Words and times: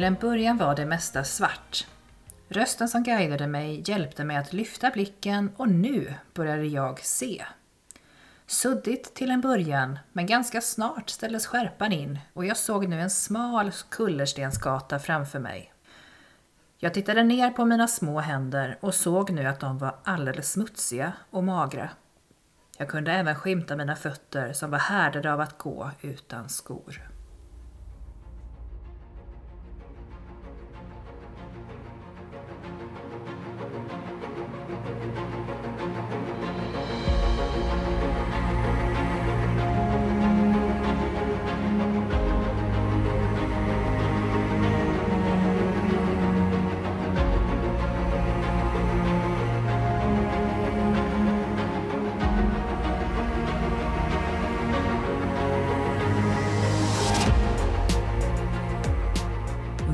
Till 0.00 0.06
en 0.06 0.14
början 0.14 0.56
var 0.56 0.74
det 0.74 0.86
mesta 0.86 1.24
svart. 1.24 1.86
Rösten 2.48 2.88
som 2.88 3.02
guidade 3.02 3.46
mig 3.46 3.82
hjälpte 3.86 4.24
mig 4.24 4.36
att 4.36 4.52
lyfta 4.52 4.90
blicken 4.90 5.50
och 5.56 5.68
nu 5.68 6.14
började 6.34 6.66
jag 6.66 7.00
se. 7.00 7.44
Suddigt 8.46 9.14
till 9.14 9.30
en 9.30 9.40
början, 9.40 9.98
men 10.12 10.26
ganska 10.26 10.60
snart 10.60 11.10
ställdes 11.10 11.46
skärpan 11.46 11.92
in 11.92 12.18
och 12.32 12.44
jag 12.44 12.56
såg 12.56 12.88
nu 12.88 13.00
en 13.00 13.10
smal 13.10 13.72
kullerstensgata 13.88 14.98
framför 14.98 15.38
mig. 15.38 15.72
Jag 16.78 16.94
tittade 16.94 17.22
ner 17.22 17.50
på 17.50 17.64
mina 17.64 17.88
små 17.88 18.20
händer 18.20 18.78
och 18.80 18.94
såg 18.94 19.30
nu 19.30 19.46
att 19.46 19.60
de 19.60 19.78
var 19.78 19.96
alldeles 20.04 20.52
smutsiga 20.52 21.12
och 21.30 21.44
magra. 21.44 21.90
Jag 22.78 22.88
kunde 22.88 23.12
även 23.12 23.34
skymta 23.34 23.76
mina 23.76 23.96
fötter 23.96 24.52
som 24.52 24.70
var 24.70 24.78
härdade 24.78 25.32
av 25.32 25.40
att 25.40 25.58
gå 25.58 25.90
utan 26.00 26.48
skor. 26.48 27.09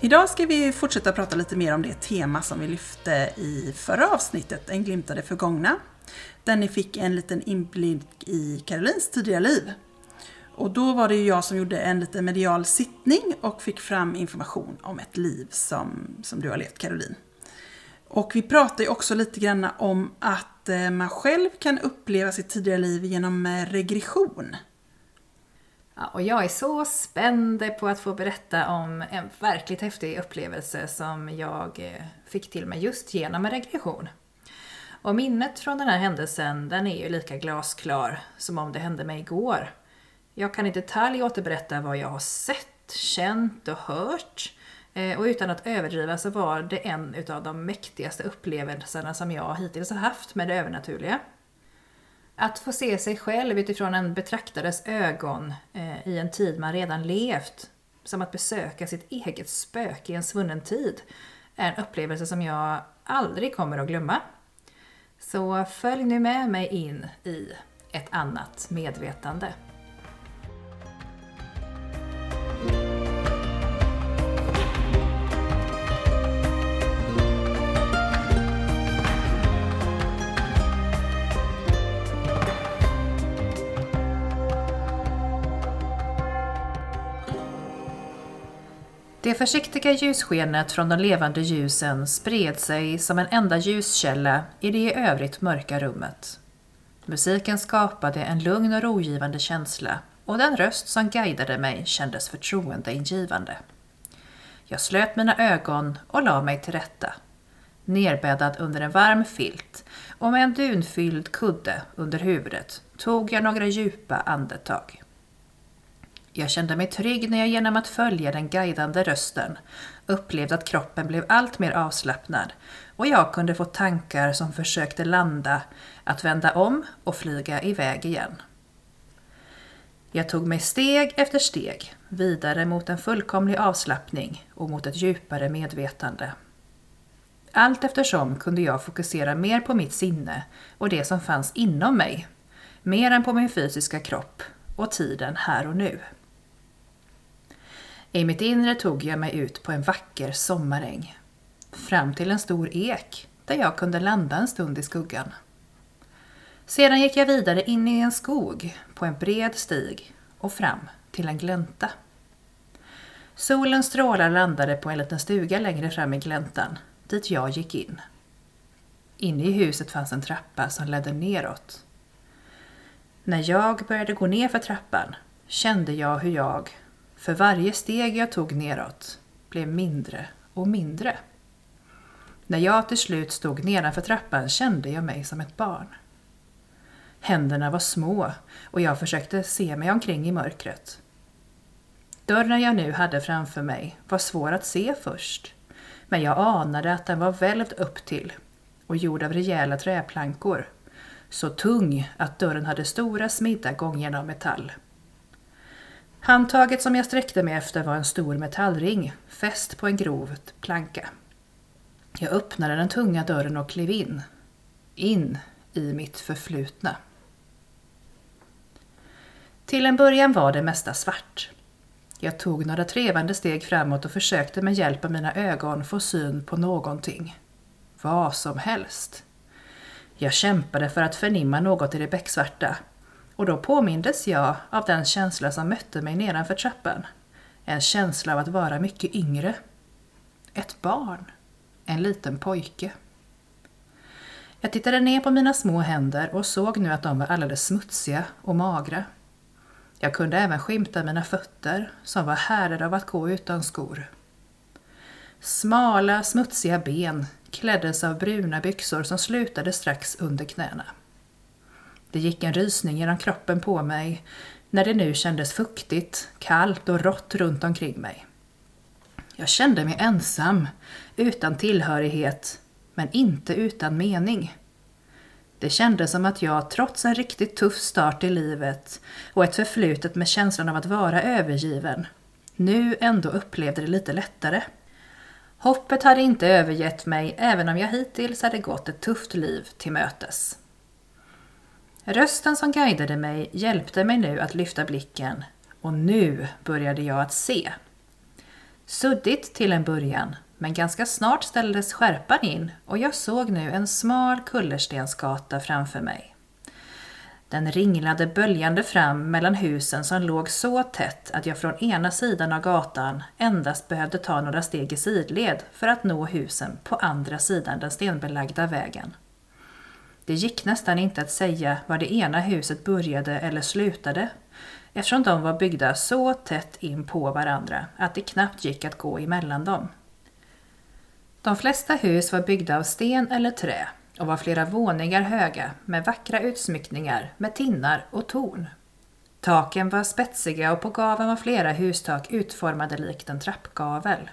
Idag 0.00 0.28
ska 0.28 0.46
vi 0.46 0.72
fortsätta 0.72 1.12
prata 1.12 1.36
lite 1.36 1.56
mer 1.56 1.74
om 1.74 1.82
det 1.82 2.00
tema 2.00 2.42
som 2.42 2.60
vi 2.60 2.66
lyfte 2.66 3.32
i 3.36 3.72
förra 3.76 4.08
avsnittet, 4.08 4.70
En 4.70 4.84
glimt 4.84 5.10
av 5.10 5.16
det 5.16 5.22
förgångna. 5.22 5.76
Där 6.44 6.56
ni 6.56 6.68
fick 6.68 6.96
en 6.96 7.16
liten 7.16 7.42
inblick 7.42 8.28
i 8.28 8.62
Karolins 8.66 9.10
tidiga 9.10 9.40
liv. 9.40 9.72
Och 10.54 10.70
då 10.70 10.92
var 10.92 11.08
det 11.08 11.14
ju 11.14 11.24
jag 11.24 11.44
som 11.44 11.56
gjorde 11.56 11.78
en 11.78 12.00
liten 12.00 12.24
medial 12.24 12.64
sittning 12.64 13.34
och 13.40 13.62
fick 13.62 13.80
fram 13.80 14.16
information 14.16 14.76
om 14.82 14.98
ett 14.98 15.16
liv 15.16 15.46
som, 15.50 16.16
som 16.22 16.40
du 16.40 16.50
har 16.50 16.56
levt 16.56 16.78
Caroline. 16.78 17.14
Och 18.08 18.30
vi 18.34 18.42
pratade 18.42 18.82
ju 18.82 18.88
också 18.88 19.14
lite 19.14 19.40
grann 19.40 19.66
om 19.78 20.10
att 20.18 20.68
eh, 20.68 20.90
man 20.90 21.08
själv 21.08 21.50
kan 21.58 21.78
uppleva 21.78 22.32
sitt 22.32 22.48
tidigare 22.48 22.78
liv 22.78 23.04
genom 23.04 23.46
eh, 23.46 23.64
regression. 23.70 24.56
Ja, 26.00 26.06
och 26.06 26.22
jag 26.22 26.44
är 26.44 26.48
så 26.48 26.84
spänd 26.84 27.70
på 27.80 27.88
att 27.88 28.00
få 28.00 28.14
berätta 28.14 28.68
om 28.68 29.04
en 29.10 29.30
verkligt 29.40 29.80
häftig 29.80 30.18
upplevelse 30.18 30.88
som 30.88 31.28
jag 31.28 31.80
eh, 31.80 32.02
fick 32.26 32.50
till 32.50 32.66
mig 32.66 32.78
just 32.78 33.14
genom 33.14 33.44
en 33.44 33.50
regression. 33.50 34.08
Och 35.02 35.14
minnet 35.14 35.58
från 35.58 35.78
den 35.78 35.88
här 35.88 35.98
händelsen, 35.98 36.68
den 36.68 36.86
är 36.86 37.02
ju 37.02 37.08
lika 37.08 37.36
glasklar 37.36 38.20
som 38.36 38.58
om 38.58 38.72
det 38.72 38.78
hände 38.78 39.04
mig 39.04 39.20
igår. 39.20 39.74
Jag 40.34 40.54
kan 40.54 40.66
i 40.66 40.70
detalj 40.70 41.22
återberätta 41.22 41.80
vad 41.80 41.96
jag 41.96 42.08
har 42.08 42.18
sett, 42.18 42.90
känt 42.90 43.68
och 43.68 43.78
hört. 43.78 44.54
Eh, 44.94 45.18
och 45.18 45.24
utan 45.24 45.50
att 45.50 45.66
överdriva 45.66 46.18
så 46.18 46.30
var 46.30 46.62
det 46.62 46.88
en 46.88 47.14
utav 47.14 47.42
de 47.42 47.64
mäktigaste 47.64 48.22
upplevelserna 48.22 49.14
som 49.14 49.30
jag 49.30 49.56
hittills 49.56 49.90
har 49.90 49.98
haft 49.98 50.34
med 50.34 50.48
det 50.48 50.54
övernaturliga. 50.54 51.20
Att 52.40 52.58
få 52.58 52.72
se 52.72 52.98
sig 52.98 53.16
själv 53.16 53.58
utifrån 53.58 53.94
en 53.94 54.14
betraktares 54.14 54.82
ögon 54.86 55.54
eh, 55.72 56.08
i 56.08 56.18
en 56.18 56.30
tid 56.30 56.58
man 56.58 56.72
redan 56.72 57.02
levt, 57.02 57.70
som 58.04 58.22
att 58.22 58.32
besöka 58.32 58.86
sitt 58.86 59.12
eget 59.12 59.48
spöke 59.48 60.12
i 60.12 60.16
en 60.16 60.22
svunnen 60.22 60.60
tid, 60.60 61.00
är 61.56 61.72
en 61.72 61.84
upplevelse 61.84 62.26
som 62.26 62.42
jag 62.42 62.80
aldrig 63.04 63.56
kommer 63.56 63.78
att 63.78 63.86
glömma. 63.88 64.20
Så 65.18 65.64
följ 65.64 66.04
nu 66.04 66.20
med 66.20 66.50
mig 66.50 66.66
in 66.66 67.06
i 67.24 67.48
ett 67.92 68.08
annat 68.10 68.66
medvetande. 68.70 69.52
Det 89.28 89.34
försiktiga 89.34 89.92
ljusskenet 89.92 90.72
från 90.72 90.88
de 90.88 90.98
levande 90.98 91.40
ljusen 91.40 92.06
spred 92.06 92.60
sig 92.60 92.98
som 92.98 93.18
en 93.18 93.26
enda 93.30 93.56
ljuskälla 93.56 94.42
i 94.60 94.70
det 94.70 94.78
i 94.78 94.94
övrigt 94.94 95.40
mörka 95.40 95.78
rummet. 95.78 96.40
Musiken 97.04 97.58
skapade 97.58 98.22
en 98.22 98.38
lugn 98.38 98.72
och 98.72 98.82
rogivande 98.82 99.38
känsla 99.38 99.98
och 100.24 100.38
den 100.38 100.56
röst 100.56 100.88
som 100.88 101.08
guidade 101.08 101.58
mig 101.58 101.82
kändes 101.86 102.28
förtroendeingivande. 102.28 103.56
Jag 104.64 104.80
slöt 104.80 105.16
mina 105.16 105.36
ögon 105.36 105.98
och 106.06 106.22
la 106.22 106.42
mig 106.42 106.60
till 106.60 106.72
rätta. 106.72 107.14
Nerbäddad 107.84 108.56
under 108.58 108.80
en 108.80 108.90
varm 108.90 109.24
filt 109.24 109.84
och 110.18 110.32
med 110.32 110.44
en 110.44 110.54
dunfylld 110.54 111.32
kudde 111.32 111.82
under 111.96 112.18
huvudet 112.18 112.82
tog 112.96 113.32
jag 113.32 113.44
några 113.44 113.66
djupa 113.66 114.16
andetag. 114.16 115.02
Jag 116.32 116.50
kände 116.50 116.76
mig 116.76 116.86
trygg 116.86 117.30
när 117.30 117.38
jag 117.38 117.48
genom 117.48 117.76
att 117.76 117.88
följa 117.88 118.32
den 118.32 118.48
guidande 118.48 119.02
rösten 119.02 119.58
upplevde 120.06 120.54
att 120.54 120.68
kroppen 120.68 121.06
blev 121.06 121.24
allt 121.28 121.58
mer 121.58 121.72
avslappnad 121.72 122.52
och 122.96 123.06
jag 123.06 123.32
kunde 123.32 123.54
få 123.54 123.64
tankar 123.64 124.32
som 124.32 124.52
försökte 124.52 125.04
landa, 125.04 125.62
att 126.04 126.24
vända 126.24 126.52
om 126.52 126.84
och 127.04 127.16
flyga 127.16 127.62
iväg 127.62 128.04
igen. 128.04 128.42
Jag 130.12 130.28
tog 130.28 130.46
mig 130.46 130.58
steg 130.58 131.14
efter 131.16 131.38
steg 131.38 131.94
vidare 132.08 132.66
mot 132.66 132.88
en 132.88 132.98
fullkomlig 132.98 133.56
avslappning 133.56 134.48
och 134.54 134.70
mot 134.70 134.86
ett 134.86 134.96
djupare 134.96 135.48
medvetande. 135.48 136.32
Allt 137.52 137.84
eftersom 137.84 138.36
kunde 138.36 138.62
jag 138.62 138.84
fokusera 138.84 139.34
mer 139.34 139.60
på 139.60 139.74
mitt 139.74 139.92
sinne 139.92 140.44
och 140.78 140.88
det 140.88 141.04
som 141.04 141.20
fanns 141.20 141.52
inom 141.54 141.96
mig, 141.96 142.28
mer 142.82 143.10
än 143.10 143.24
på 143.24 143.32
min 143.32 143.48
fysiska 143.48 144.00
kropp 144.00 144.42
och 144.76 144.90
tiden 144.90 145.36
här 145.36 145.66
och 145.66 145.76
nu. 145.76 146.00
I 148.12 148.24
mitt 148.24 148.40
inre 148.40 148.74
tog 148.74 149.04
jag 149.04 149.18
mig 149.18 149.36
ut 149.36 149.62
på 149.62 149.72
en 149.72 149.82
vacker 149.82 150.32
sommaräng. 150.32 151.18
Fram 151.72 152.14
till 152.14 152.30
en 152.30 152.38
stor 152.38 152.68
ek 152.72 153.28
där 153.44 153.54
jag 153.54 153.76
kunde 153.76 154.00
landa 154.00 154.36
en 154.36 154.48
stund 154.48 154.78
i 154.78 154.82
skuggan. 154.82 155.30
Sedan 156.66 157.00
gick 157.00 157.16
jag 157.16 157.26
vidare 157.26 157.62
in 157.62 157.88
i 157.88 158.00
en 158.00 158.12
skog 158.12 158.78
på 158.94 159.04
en 159.04 159.18
bred 159.18 159.54
stig 159.54 160.14
och 160.38 160.52
fram 160.52 160.78
till 161.10 161.28
en 161.28 161.38
glänta. 161.38 161.90
Solens 163.34 163.86
strålar 163.86 164.30
landade 164.30 164.76
på 164.76 164.90
en 164.90 164.98
liten 164.98 165.18
stuga 165.18 165.58
längre 165.58 165.90
fram 165.90 166.14
i 166.14 166.18
gläntan, 166.18 166.78
dit 167.06 167.30
jag 167.30 167.50
gick 167.50 167.74
in. 167.74 168.00
Inne 169.16 169.44
i 169.44 169.52
huset 169.52 169.90
fanns 169.90 170.12
en 170.12 170.22
trappa 170.22 170.68
som 170.68 170.86
ledde 170.86 171.12
neråt. 171.12 171.84
När 173.24 173.50
jag 173.50 173.86
började 173.88 174.12
gå 174.12 174.26
ner 174.26 174.48
för 174.48 174.58
trappan 174.58 175.16
kände 175.46 175.92
jag 175.92 176.18
hur 176.18 176.30
jag, 176.30 176.70
för 177.18 177.34
varje 177.34 177.72
steg 177.72 178.16
jag 178.16 178.32
tog 178.32 178.52
neråt, 178.52 179.18
blev 179.48 179.68
mindre 179.68 180.26
och 180.54 180.68
mindre. 180.68 181.18
När 182.46 182.58
jag 182.58 182.88
till 182.88 182.98
slut 182.98 183.32
stod 183.32 183.64
nedanför 183.64 184.00
trappan 184.00 184.48
kände 184.48 184.90
jag 184.90 185.04
mig 185.04 185.24
som 185.24 185.40
ett 185.40 185.56
barn. 185.56 185.86
Händerna 187.20 187.70
var 187.70 187.78
små 187.78 188.32
och 188.64 188.80
jag 188.80 188.98
försökte 188.98 189.42
se 189.42 189.76
mig 189.76 189.90
omkring 189.90 190.28
i 190.28 190.32
mörkret. 190.32 191.02
Dörren 192.24 192.60
jag 192.60 192.76
nu 192.76 192.92
hade 192.92 193.20
framför 193.20 193.62
mig 193.62 194.00
var 194.08 194.18
svår 194.18 194.52
att 194.52 194.66
se 194.66 194.94
först, 195.02 195.54
men 196.08 196.22
jag 196.22 196.38
anade 196.38 196.92
att 196.92 197.06
den 197.06 197.18
var 197.18 197.32
välvd 197.32 197.72
upp 197.72 198.04
till 198.04 198.32
och 198.86 198.96
gjord 198.96 199.22
av 199.22 199.32
rejäla 199.32 199.76
träplankor, 199.76 200.68
så 201.30 201.48
tung 201.48 202.12
att 202.16 202.38
dörren 202.38 202.66
hade 202.66 202.84
stora 202.84 203.28
smidda 203.28 203.72
gångjärn 203.72 204.14
av 204.14 204.26
metall. 204.26 204.72
Handtaget 206.20 206.82
som 206.82 206.94
jag 206.94 207.06
sträckte 207.06 207.42
mig 207.42 207.54
efter 207.54 207.82
var 207.82 207.94
en 207.94 208.04
stor 208.04 208.38
metallring 208.38 209.12
fäst 209.28 209.76
på 209.76 209.86
en 209.86 209.96
grov 209.96 210.34
planka. 210.60 211.08
Jag 212.18 212.32
öppnade 212.32 212.76
den 212.76 212.88
tunga 212.88 213.24
dörren 213.24 213.56
och 213.56 213.70
klev 213.70 213.90
in. 213.90 214.22
In 214.94 215.38
i 215.72 215.92
mitt 215.92 216.20
förflutna. 216.20 216.96
Till 219.66 219.86
en 219.86 219.96
början 219.96 220.32
var 220.32 220.52
det 220.52 220.62
mesta 220.62 220.94
svart. 220.94 221.50
Jag 222.18 222.38
tog 222.38 222.66
några 222.66 222.84
trevande 222.84 223.34
steg 223.34 223.64
framåt 223.64 224.04
och 224.04 224.10
försökte 224.10 224.62
med 224.62 224.74
hjälp 224.74 225.04
av 225.04 225.12
mina 225.12 225.34
ögon 225.34 225.84
få 225.84 226.00
syn 226.00 226.44
på 226.44 226.56
någonting. 226.56 227.38
Vad 228.02 228.34
som 228.34 228.58
helst. 228.58 229.24
Jag 230.16 230.32
kämpade 230.32 230.90
för 230.90 231.02
att 231.02 231.14
förnimma 231.14 231.60
något 231.60 231.94
i 231.94 231.98
det 231.98 232.10
becksvarta 232.10 232.76
och 233.38 233.46
då 233.46 233.56
påmindes 233.56 234.28
jag 234.28 234.56
av 234.70 234.84
den 234.84 235.04
känsla 235.04 235.50
som 235.52 235.68
mötte 235.68 236.02
mig 236.02 236.16
nedanför 236.16 236.54
trappan. 236.54 237.06
En 237.64 237.80
känsla 237.80 238.32
av 238.32 238.38
att 238.38 238.48
vara 238.48 238.80
mycket 238.80 239.14
yngre. 239.14 239.54
Ett 240.54 240.76
barn. 240.82 241.24
En 241.86 242.02
liten 242.02 242.38
pojke. 242.38 242.92
Jag 244.60 244.72
tittade 244.72 245.00
ner 245.00 245.20
på 245.20 245.30
mina 245.30 245.54
små 245.54 245.80
händer 245.80 246.34
och 246.34 246.46
såg 246.46 246.78
nu 246.78 246.92
att 246.92 247.02
de 247.02 247.18
var 247.18 247.26
alldeles 247.26 247.66
smutsiga 247.66 248.24
och 248.42 248.56
magra. 248.56 249.04
Jag 249.98 250.14
kunde 250.14 250.38
även 250.38 250.58
skymta 250.58 251.04
mina 251.04 251.24
fötter 251.24 251.92
som 252.02 252.26
var 252.26 252.36
härdade 252.36 252.86
av 252.86 252.94
att 252.94 253.06
gå 253.06 253.30
utan 253.30 253.62
skor. 253.62 254.10
Smala, 255.40 256.22
smutsiga 256.22 256.78
ben 256.78 257.26
kläddes 257.50 258.04
av 258.04 258.18
bruna 258.18 258.60
byxor 258.60 259.02
som 259.02 259.18
slutade 259.18 259.72
strax 259.72 260.16
under 260.20 260.44
knäna. 260.44 260.84
Det 262.10 262.18
gick 262.18 262.44
en 262.44 262.54
rysning 262.54 262.96
genom 262.96 263.18
kroppen 263.18 263.60
på 263.60 263.82
mig 263.82 264.24
när 264.70 264.84
det 264.84 264.94
nu 264.94 265.14
kändes 265.14 265.52
fuktigt, 265.52 266.28
kallt 266.38 266.88
och 266.88 267.00
rått 267.00 267.34
runt 267.34 267.64
omkring 267.64 268.00
mig. 268.00 268.26
Jag 269.36 269.48
kände 269.48 269.84
mig 269.84 269.96
ensam, 269.98 270.68
utan 271.16 271.56
tillhörighet, 271.56 272.60
men 272.94 273.08
inte 273.12 273.54
utan 273.54 273.96
mening. 273.96 274.56
Det 275.58 275.70
kändes 275.70 276.10
som 276.10 276.24
att 276.24 276.42
jag, 276.42 276.70
trots 276.70 277.04
en 277.04 277.14
riktigt 277.14 277.56
tuff 277.56 277.76
start 277.76 278.24
i 278.24 278.30
livet 278.30 279.00
och 279.32 279.44
ett 279.44 279.56
förflutet 279.56 280.14
med 280.14 280.28
känslan 280.28 280.68
av 280.68 280.76
att 280.76 280.86
vara 280.86 281.22
övergiven, 281.22 282.06
nu 282.56 282.96
ändå 283.00 283.28
upplevde 283.28 283.80
det 283.80 283.86
lite 283.86 284.12
lättare. 284.12 284.62
Hoppet 285.58 286.02
hade 286.02 286.20
inte 286.20 286.48
övergett 286.48 287.06
mig 287.06 287.34
även 287.38 287.68
om 287.68 287.78
jag 287.78 287.88
hittills 287.88 288.42
hade 288.42 288.58
gått 288.58 288.88
ett 288.88 289.00
tufft 289.00 289.34
liv 289.34 289.68
till 289.78 289.92
mötes. 289.92 290.58
Rösten 292.10 292.56
som 292.56 292.72
guidade 292.72 293.16
mig 293.16 293.50
hjälpte 293.52 294.04
mig 294.04 294.18
nu 294.18 294.40
att 294.40 294.54
lyfta 294.54 294.84
blicken 294.84 295.44
och 295.80 295.92
nu 295.92 296.48
började 296.64 297.02
jag 297.02 297.20
att 297.20 297.32
se. 297.32 297.72
Suddigt 298.86 299.54
till 299.54 299.72
en 299.72 299.84
början, 299.84 300.36
men 300.58 300.74
ganska 300.74 301.06
snart 301.06 301.44
ställdes 301.44 301.92
skärpan 301.92 302.38
in 302.42 302.70
och 302.86 302.98
jag 302.98 303.14
såg 303.14 303.50
nu 303.50 303.70
en 303.70 303.86
smal 303.86 304.40
kullerstensgata 304.40 305.60
framför 305.60 306.00
mig. 306.00 306.34
Den 307.48 307.72
ringlade 307.72 308.26
böljande 308.26 308.82
fram 308.82 309.30
mellan 309.30 309.54
husen 309.54 310.04
som 310.04 310.22
låg 310.22 310.50
så 310.50 310.82
tätt 310.82 311.30
att 311.30 311.46
jag 311.46 311.58
från 311.58 311.84
ena 311.84 312.10
sidan 312.10 312.52
av 312.52 312.60
gatan 312.60 313.22
endast 313.38 313.88
behövde 313.88 314.18
ta 314.18 314.40
några 314.40 314.62
steg 314.62 314.92
i 314.92 314.96
sidled 314.96 315.62
för 315.72 315.88
att 315.88 316.04
nå 316.04 316.26
husen 316.26 316.78
på 316.84 316.96
andra 316.96 317.38
sidan 317.38 317.80
den 317.80 317.90
stenbelagda 317.90 318.66
vägen. 318.66 319.14
Det 320.28 320.34
gick 320.34 320.64
nästan 320.64 320.98
inte 320.98 321.20
att 321.20 321.30
säga 321.30 321.78
var 321.86 321.98
det 321.98 322.12
ena 322.12 322.40
huset 322.40 322.84
började 322.84 323.38
eller 323.38 323.60
slutade 323.60 324.28
eftersom 324.92 325.22
de 325.22 325.42
var 325.42 325.58
byggda 325.58 325.94
så 325.94 326.34
tätt 326.34 326.76
in 326.80 327.06
på 327.06 327.30
varandra 327.30 327.86
att 327.96 328.14
det 328.14 328.20
knappt 328.20 328.64
gick 328.64 328.84
att 328.84 328.98
gå 328.98 329.18
emellan 329.18 329.64
dem. 329.64 329.88
De 331.42 331.56
flesta 331.56 331.94
hus 331.94 332.32
var 332.32 332.40
byggda 332.40 332.76
av 332.76 332.82
sten 332.82 333.32
eller 333.32 333.50
trä 333.50 333.88
och 334.18 334.26
var 334.26 334.36
flera 334.36 334.64
våningar 334.64 335.22
höga 335.22 335.70
med 335.84 336.04
vackra 336.04 336.40
utsmyckningar 336.40 337.32
med 337.36 337.54
tinnar 337.54 338.06
och 338.10 338.26
torn. 338.28 338.66
Taken 339.40 339.88
var 339.88 340.02
spetsiga 340.02 340.72
och 340.72 340.80
på 340.80 340.90
gaveln 340.90 341.28
var 341.28 341.36
flera 341.36 341.72
hustak 341.72 342.30
utformade 342.30 342.96
likt 342.96 343.28
en 343.28 343.40
trappgavel. 343.40 344.30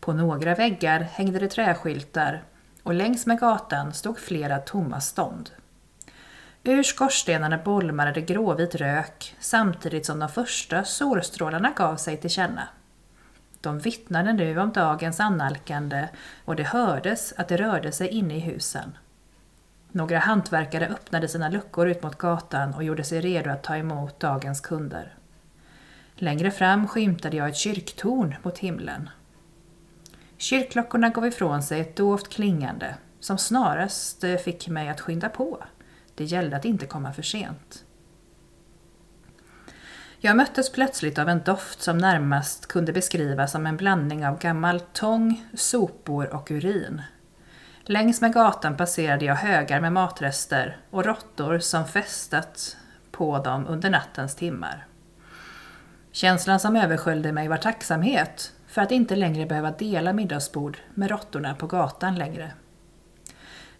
På 0.00 0.12
några 0.12 0.54
väggar 0.54 1.00
hängde 1.00 1.38
det 1.38 1.48
träskyltar 1.48 2.42
och 2.82 2.94
längs 2.94 3.26
med 3.26 3.40
gatan 3.40 3.92
stod 3.92 4.18
flera 4.18 4.58
tomma 4.58 5.00
stånd. 5.00 5.50
Ur 6.64 6.82
skorstenarna 6.82 7.58
bolmade 7.58 8.12
det 8.12 8.20
gråvit 8.20 8.74
rök 8.74 9.36
samtidigt 9.40 10.06
som 10.06 10.18
de 10.18 10.28
första 10.28 10.84
solstrålarna 10.84 11.72
gav 11.76 11.96
sig 11.96 12.16
till 12.16 12.30
känna. 12.30 12.68
De 13.60 13.78
vittnade 13.78 14.32
nu 14.32 14.58
om 14.58 14.72
dagens 14.72 15.20
annalkande 15.20 16.08
och 16.44 16.56
det 16.56 16.62
hördes 16.62 17.34
att 17.36 17.48
det 17.48 17.56
rörde 17.56 17.92
sig 17.92 18.08
inne 18.08 18.36
i 18.36 18.40
husen. 18.40 18.96
Några 19.92 20.18
hantverkare 20.18 20.88
öppnade 20.88 21.28
sina 21.28 21.48
luckor 21.48 21.88
ut 21.88 22.02
mot 22.02 22.18
gatan 22.18 22.74
och 22.74 22.84
gjorde 22.84 23.04
sig 23.04 23.20
redo 23.20 23.50
att 23.50 23.62
ta 23.62 23.76
emot 23.76 24.20
dagens 24.20 24.60
kunder. 24.60 25.14
Längre 26.14 26.50
fram 26.50 26.88
skymtade 26.88 27.36
jag 27.36 27.48
ett 27.48 27.56
kyrktorn 27.56 28.34
mot 28.42 28.58
himlen. 28.58 29.10
Kyrkklockorna 30.42 31.08
gav 31.08 31.26
ifrån 31.26 31.62
sig 31.62 31.80
ett 31.80 31.96
dovt 31.96 32.28
klingande 32.28 32.94
som 33.20 33.38
snarast 33.38 34.24
eh, 34.24 34.36
fick 34.36 34.68
mig 34.68 34.88
att 34.88 35.00
skynda 35.00 35.28
på. 35.28 35.64
Det 36.14 36.24
gällde 36.24 36.56
att 36.56 36.64
inte 36.64 36.86
komma 36.86 37.12
för 37.12 37.22
sent. 37.22 37.84
Jag 40.18 40.36
möttes 40.36 40.72
plötsligt 40.72 41.18
av 41.18 41.28
en 41.28 41.42
doft 41.42 41.82
som 41.82 41.98
närmast 41.98 42.66
kunde 42.66 42.92
beskrivas 42.92 43.52
som 43.52 43.66
en 43.66 43.76
blandning 43.76 44.26
av 44.26 44.38
gammal 44.38 44.80
tång, 44.80 45.46
sopor 45.54 46.34
och 46.34 46.50
urin. 46.50 47.02
Längs 47.84 48.20
med 48.20 48.34
gatan 48.34 48.76
passerade 48.76 49.24
jag 49.24 49.34
högar 49.34 49.80
med 49.80 49.92
matrester 49.92 50.76
och 50.90 51.04
råttor 51.04 51.58
som 51.58 51.88
festat 51.88 52.76
på 53.10 53.38
dem 53.38 53.66
under 53.66 53.90
nattens 53.90 54.36
timmar. 54.36 54.86
Känslan 56.12 56.60
som 56.60 56.76
översköljde 56.76 57.32
mig 57.32 57.48
var 57.48 57.56
tacksamhet 57.56 58.52
för 58.72 58.82
att 58.82 58.90
inte 58.90 59.16
längre 59.16 59.46
behöva 59.46 59.70
dela 59.70 60.12
middagsbord 60.12 60.78
med 60.94 61.10
råttorna 61.10 61.54
på 61.54 61.66
gatan 61.66 62.14
längre. 62.14 62.52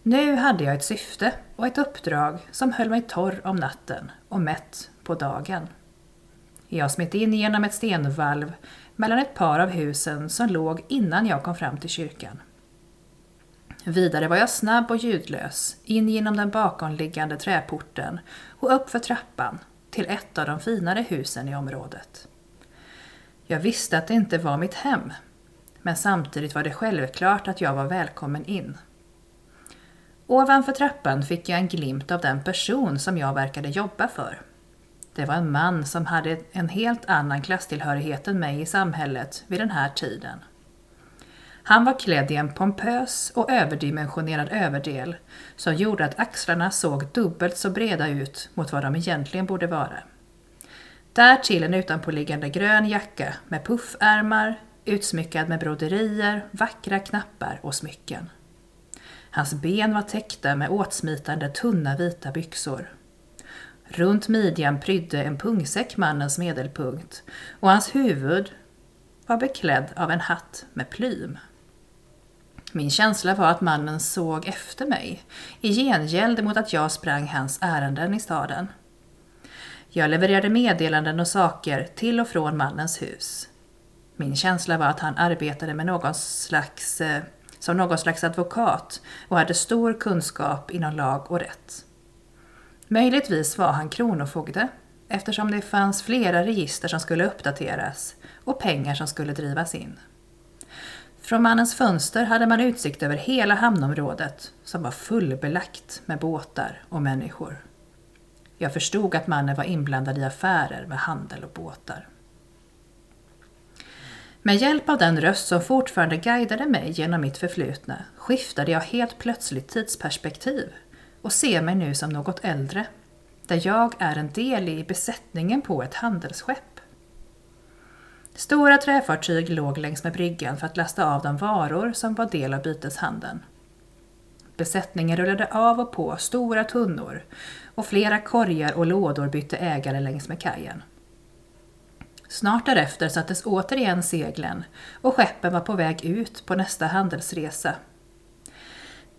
Nu 0.03 0.35
hade 0.35 0.63
jag 0.63 0.75
ett 0.75 0.83
syfte 0.83 1.33
och 1.55 1.67
ett 1.67 1.77
uppdrag 1.77 2.39
som 2.51 2.71
höll 2.71 2.89
mig 2.89 3.01
torr 3.01 3.41
om 3.43 3.55
natten 3.55 4.11
och 4.29 4.39
mätt 4.39 4.89
på 5.03 5.15
dagen. 5.15 5.67
Jag 6.67 6.91
smet 6.91 7.13
in 7.13 7.33
genom 7.33 7.63
ett 7.63 7.73
stenvalv 7.73 8.53
mellan 8.95 9.19
ett 9.19 9.33
par 9.33 9.59
av 9.59 9.69
husen 9.69 10.29
som 10.29 10.47
låg 10.47 10.85
innan 10.87 11.27
jag 11.27 11.43
kom 11.43 11.55
fram 11.55 11.77
till 11.77 11.89
kyrkan. 11.89 12.41
Vidare 13.85 14.27
var 14.27 14.37
jag 14.37 14.49
snabb 14.49 14.91
och 14.91 14.97
ljudlös, 14.97 15.77
in 15.83 16.09
genom 16.09 16.37
den 16.37 16.49
bakomliggande 16.49 17.37
träporten 17.37 18.19
och 18.59 18.75
upp 18.75 18.89
för 18.89 18.99
trappan 18.99 19.59
till 19.91 20.05
ett 20.05 20.37
av 20.37 20.45
de 20.45 20.59
finare 20.59 21.05
husen 21.09 21.47
i 21.47 21.55
området. 21.55 22.27
Jag 23.47 23.59
visste 23.59 23.97
att 23.97 24.07
det 24.07 24.13
inte 24.13 24.37
var 24.37 24.57
mitt 24.57 24.73
hem, 24.73 25.13
men 25.81 25.95
samtidigt 25.95 26.55
var 26.55 26.63
det 26.63 26.73
självklart 26.73 27.47
att 27.47 27.61
jag 27.61 27.73
var 27.73 27.85
välkommen 27.85 28.45
in. 28.45 28.77
Ovanför 30.27 30.71
trappan 30.71 31.23
fick 31.23 31.49
jag 31.49 31.59
en 31.59 31.67
glimt 31.67 32.11
av 32.11 32.21
den 32.21 32.43
person 32.43 32.99
som 32.99 33.17
jag 33.17 33.33
verkade 33.33 33.69
jobba 33.69 34.07
för. 34.07 34.41
Det 35.15 35.25
var 35.25 35.35
en 35.35 35.51
man 35.51 35.85
som 35.85 36.05
hade 36.05 36.37
en 36.51 36.69
helt 36.69 37.05
annan 37.05 37.41
klasstillhörighet 37.41 38.27
än 38.27 38.39
mig 38.39 38.61
i 38.61 38.65
samhället 38.65 39.43
vid 39.47 39.59
den 39.59 39.71
här 39.71 39.89
tiden. 39.89 40.39
Han 41.63 41.85
var 41.85 41.99
klädd 41.99 42.31
i 42.31 42.35
en 42.35 42.53
pompös 42.53 43.31
och 43.35 43.51
överdimensionerad 43.51 44.49
överdel 44.51 45.15
som 45.55 45.75
gjorde 45.75 46.05
att 46.05 46.19
axlarna 46.19 46.71
såg 46.71 47.07
dubbelt 47.07 47.57
så 47.57 47.69
breda 47.69 48.07
ut 48.07 48.49
mot 48.53 48.71
vad 48.71 48.83
de 48.83 48.95
egentligen 48.95 49.45
borde 49.45 49.67
vara. 49.67 49.99
Därtill 51.13 51.63
en 51.63 51.73
utanpåliggande 51.73 52.49
grön 52.49 52.85
jacka 52.85 53.33
med 53.47 53.65
puffärmar, 53.65 54.59
utsmyckad 54.85 55.49
med 55.49 55.59
broderier, 55.59 56.45
vackra 56.51 56.99
knappar 56.99 57.59
och 57.63 57.75
smycken. 57.75 58.29
Hans 59.31 59.53
ben 59.53 59.93
var 59.93 60.01
täckta 60.01 60.55
med 60.55 60.69
åtsmitande 60.69 61.49
tunna 61.49 61.95
vita 61.97 62.31
byxor. 62.31 62.93
Runt 63.85 64.27
midjan 64.27 64.79
prydde 64.79 65.23
en 65.23 65.37
pungsäck 65.37 65.97
mannens 65.97 66.37
medelpunkt 66.37 67.23
och 67.59 67.69
hans 67.69 67.95
huvud 67.95 68.51
var 69.27 69.37
beklädd 69.37 69.93
av 69.95 70.11
en 70.11 70.21
hatt 70.21 70.65
med 70.73 70.89
plym. 70.89 71.37
Min 72.71 72.89
känsla 72.89 73.35
var 73.35 73.47
att 73.47 73.61
mannen 73.61 73.99
såg 73.99 74.47
efter 74.47 74.85
mig, 74.85 75.23
i 75.61 75.73
gengäld 75.73 76.43
mot 76.43 76.57
att 76.57 76.73
jag 76.73 76.91
sprang 76.91 77.27
hans 77.27 77.59
ärenden 77.61 78.13
i 78.13 78.19
staden. 78.19 78.67
Jag 79.95 80.09
levererade 80.09 80.49
meddelanden 80.49 81.19
och 81.19 81.27
saker 81.27 81.87
till 81.95 82.19
och 82.19 82.27
från 82.27 82.57
mannens 82.57 83.01
hus. 83.01 83.49
Min 84.15 84.35
känsla 84.35 84.77
var 84.77 84.85
att 84.85 84.99
han 84.99 85.17
arbetade 85.17 85.73
med 85.73 85.85
någon 85.85 86.13
slags, 86.13 87.01
eh, 87.01 87.23
som 87.59 87.77
någon 87.77 87.97
slags 87.97 88.23
advokat 88.23 89.01
och 89.27 89.37
hade 89.37 89.53
stor 89.53 89.93
kunskap 89.99 90.71
inom 90.71 90.95
lag 90.95 91.31
och 91.31 91.39
rätt. 91.39 91.85
Möjligtvis 92.87 93.57
var 93.57 93.71
han 93.71 93.89
kronofogde 93.89 94.67
eftersom 95.09 95.51
det 95.51 95.61
fanns 95.61 96.03
flera 96.03 96.45
register 96.45 96.87
som 96.87 96.99
skulle 96.99 97.25
uppdateras 97.25 98.15
och 98.43 98.59
pengar 98.59 98.95
som 98.95 99.07
skulle 99.07 99.33
drivas 99.33 99.75
in. 99.75 99.99
Från 101.21 101.41
mannens 101.41 101.75
fönster 101.75 102.25
hade 102.25 102.47
man 102.47 102.59
utsikt 102.59 103.03
över 103.03 103.17
hela 103.17 103.55
hamnområdet 103.55 104.51
som 104.63 104.83
var 104.83 104.91
fullbelagt 104.91 106.01
med 106.05 106.19
båtar 106.19 106.83
och 106.89 107.01
människor. 107.01 107.57
Jag 108.63 108.73
förstod 108.73 109.15
att 109.15 109.27
mannen 109.27 109.55
var 109.55 109.63
inblandad 109.63 110.17
i 110.17 110.23
affärer 110.23 110.85
med 110.87 110.97
handel 110.97 111.43
och 111.43 111.49
båtar. 111.53 112.07
Med 114.41 114.55
hjälp 114.55 114.89
av 114.89 114.97
den 114.97 115.21
röst 115.21 115.47
som 115.47 115.61
fortfarande 115.61 116.17
guidade 116.17 116.65
mig 116.65 116.91
genom 116.91 117.21
mitt 117.21 117.37
förflutna 117.37 118.05
skiftade 118.17 118.71
jag 118.71 118.79
helt 118.79 119.17
plötsligt 119.17 119.67
tidsperspektiv 119.67 120.73
och 121.21 121.33
ser 121.33 121.61
mig 121.61 121.75
nu 121.75 121.95
som 121.95 122.09
något 122.09 122.39
äldre, 122.43 122.85
där 123.47 123.67
jag 123.67 123.95
är 123.99 124.15
en 124.15 124.31
del 124.31 124.69
i 124.69 124.83
besättningen 124.83 125.61
på 125.61 125.83
ett 125.83 125.93
handelsskepp. 125.93 126.79
Stora 128.35 128.77
träfartyg 128.77 129.49
låg 129.49 129.77
längs 129.77 130.03
med 130.03 130.13
bryggan 130.13 130.57
för 130.57 130.65
att 130.65 130.77
lasta 130.77 131.13
av 131.15 131.21
de 131.21 131.37
varor 131.37 131.93
som 131.93 132.13
var 132.13 132.25
del 132.25 132.53
av 132.53 132.61
byteshandeln. 132.61 133.39
Besättningen 134.57 135.17
rullade 135.17 135.47
av 135.51 135.79
och 135.79 135.91
på 135.91 136.17
stora 136.17 136.63
tunnor 136.63 137.23
och 137.75 137.85
flera 137.85 138.19
korgar 138.19 138.73
och 138.73 138.85
lådor 138.85 139.27
bytte 139.27 139.57
ägare 139.57 139.99
längs 139.99 140.27
med 140.27 140.41
kajen. 140.41 140.83
Snart 142.27 142.65
därefter 142.65 143.09
sattes 143.09 143.45
återigen 143.45 144.03
seglen 144.03 144.63
och 145.01 145.15
skeppen 145.15 145.53
var 145.53 145.59
på 145.59 145.73
väg 145.73 146.05
ut 146.05 146.45
på 146.45 146.55
nästa 146.55 146.85
handelsresa. 146.85 147.75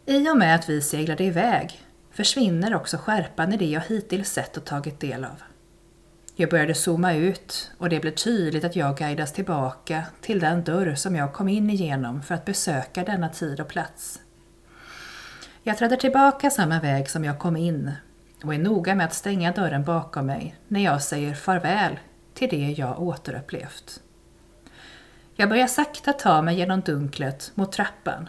I 0.06 0.30
och 0.30 0.36
med 0.36 0.54
att 0.54 0.68
vi 0.68 0.82
seglade 0.82 1.24
iväg 1.24 1.82
försvinner 2.10 2.74
också 2.74 2.96
skärpan 2.96 3.52
i 3.52 3.56
det 3.56 3.66
jag 3.66 3.80
hittills 3.80 4.28
sett 4.28 4.56
och 4.56 4.64
tagit 4.64 5.00
del 5.00 5.24
av. 5.24 5.42
Jag 6.36 6.50
började 6.50 6.74
zooma 6.74 7.14
ut 7.14 7.70
och 7.78 7.88
det 7.88 8.00
blev 8.00 8.14
tydligt 8.14 8.64
att 8.64 8.76
jag 8.76 8.96
guidas 8.96 9.32
tillbaka 9.32 10.02
till 10.20 10.40
den 10.40 10.64
dörr 10.64 10.94
som 10.94 11.16
jag 11.16 11.32
kom 11.32 11.48
in 11.48 11.70
igenom 11.70 12.22
för 12.22 12.34
att 12.34 12.44
besöka 12.44 13.04
denna 13.04 13.28
tid 13.28 13.60
och 13.60 13.68
plats. 13.68 14.20
Jag 15.62 15.78
träder 15.78 15.96
tillbaka 15.96 16.50
samma 16.50 16.80
väg 16.80 17.10
som 17.10 17.24
jag 17.24 17.38
kom 17.38 17.56
in 17.56 17.92
och 18.44 18.54
är 18.54 18.58
noga 18.58 18.94
med 18.94 19.06
att 19.06 19.14
stänga 19.14 19.52
dörren 19.52 19.84
bakom 19.84 20.26
mig 20.26 20.56
när 20.68 20.80
jag 20.80 21.02
säger 21.02 21.34
farväl 21.34 21.98
till 22.34 22.48
det 22.48 22.70
jag 22.78 23.02
återupplevt. 23.02 24.00
Jag 25.34 25.48
börjar 25.48 25.66
sakta 25.66 26.12
ta 26.12 26.42
mig 26.42 26.56
genom 26.56 26.80
dunklet 26.80 27.52
mot 27.54 27.72
trappan 27.72 28.28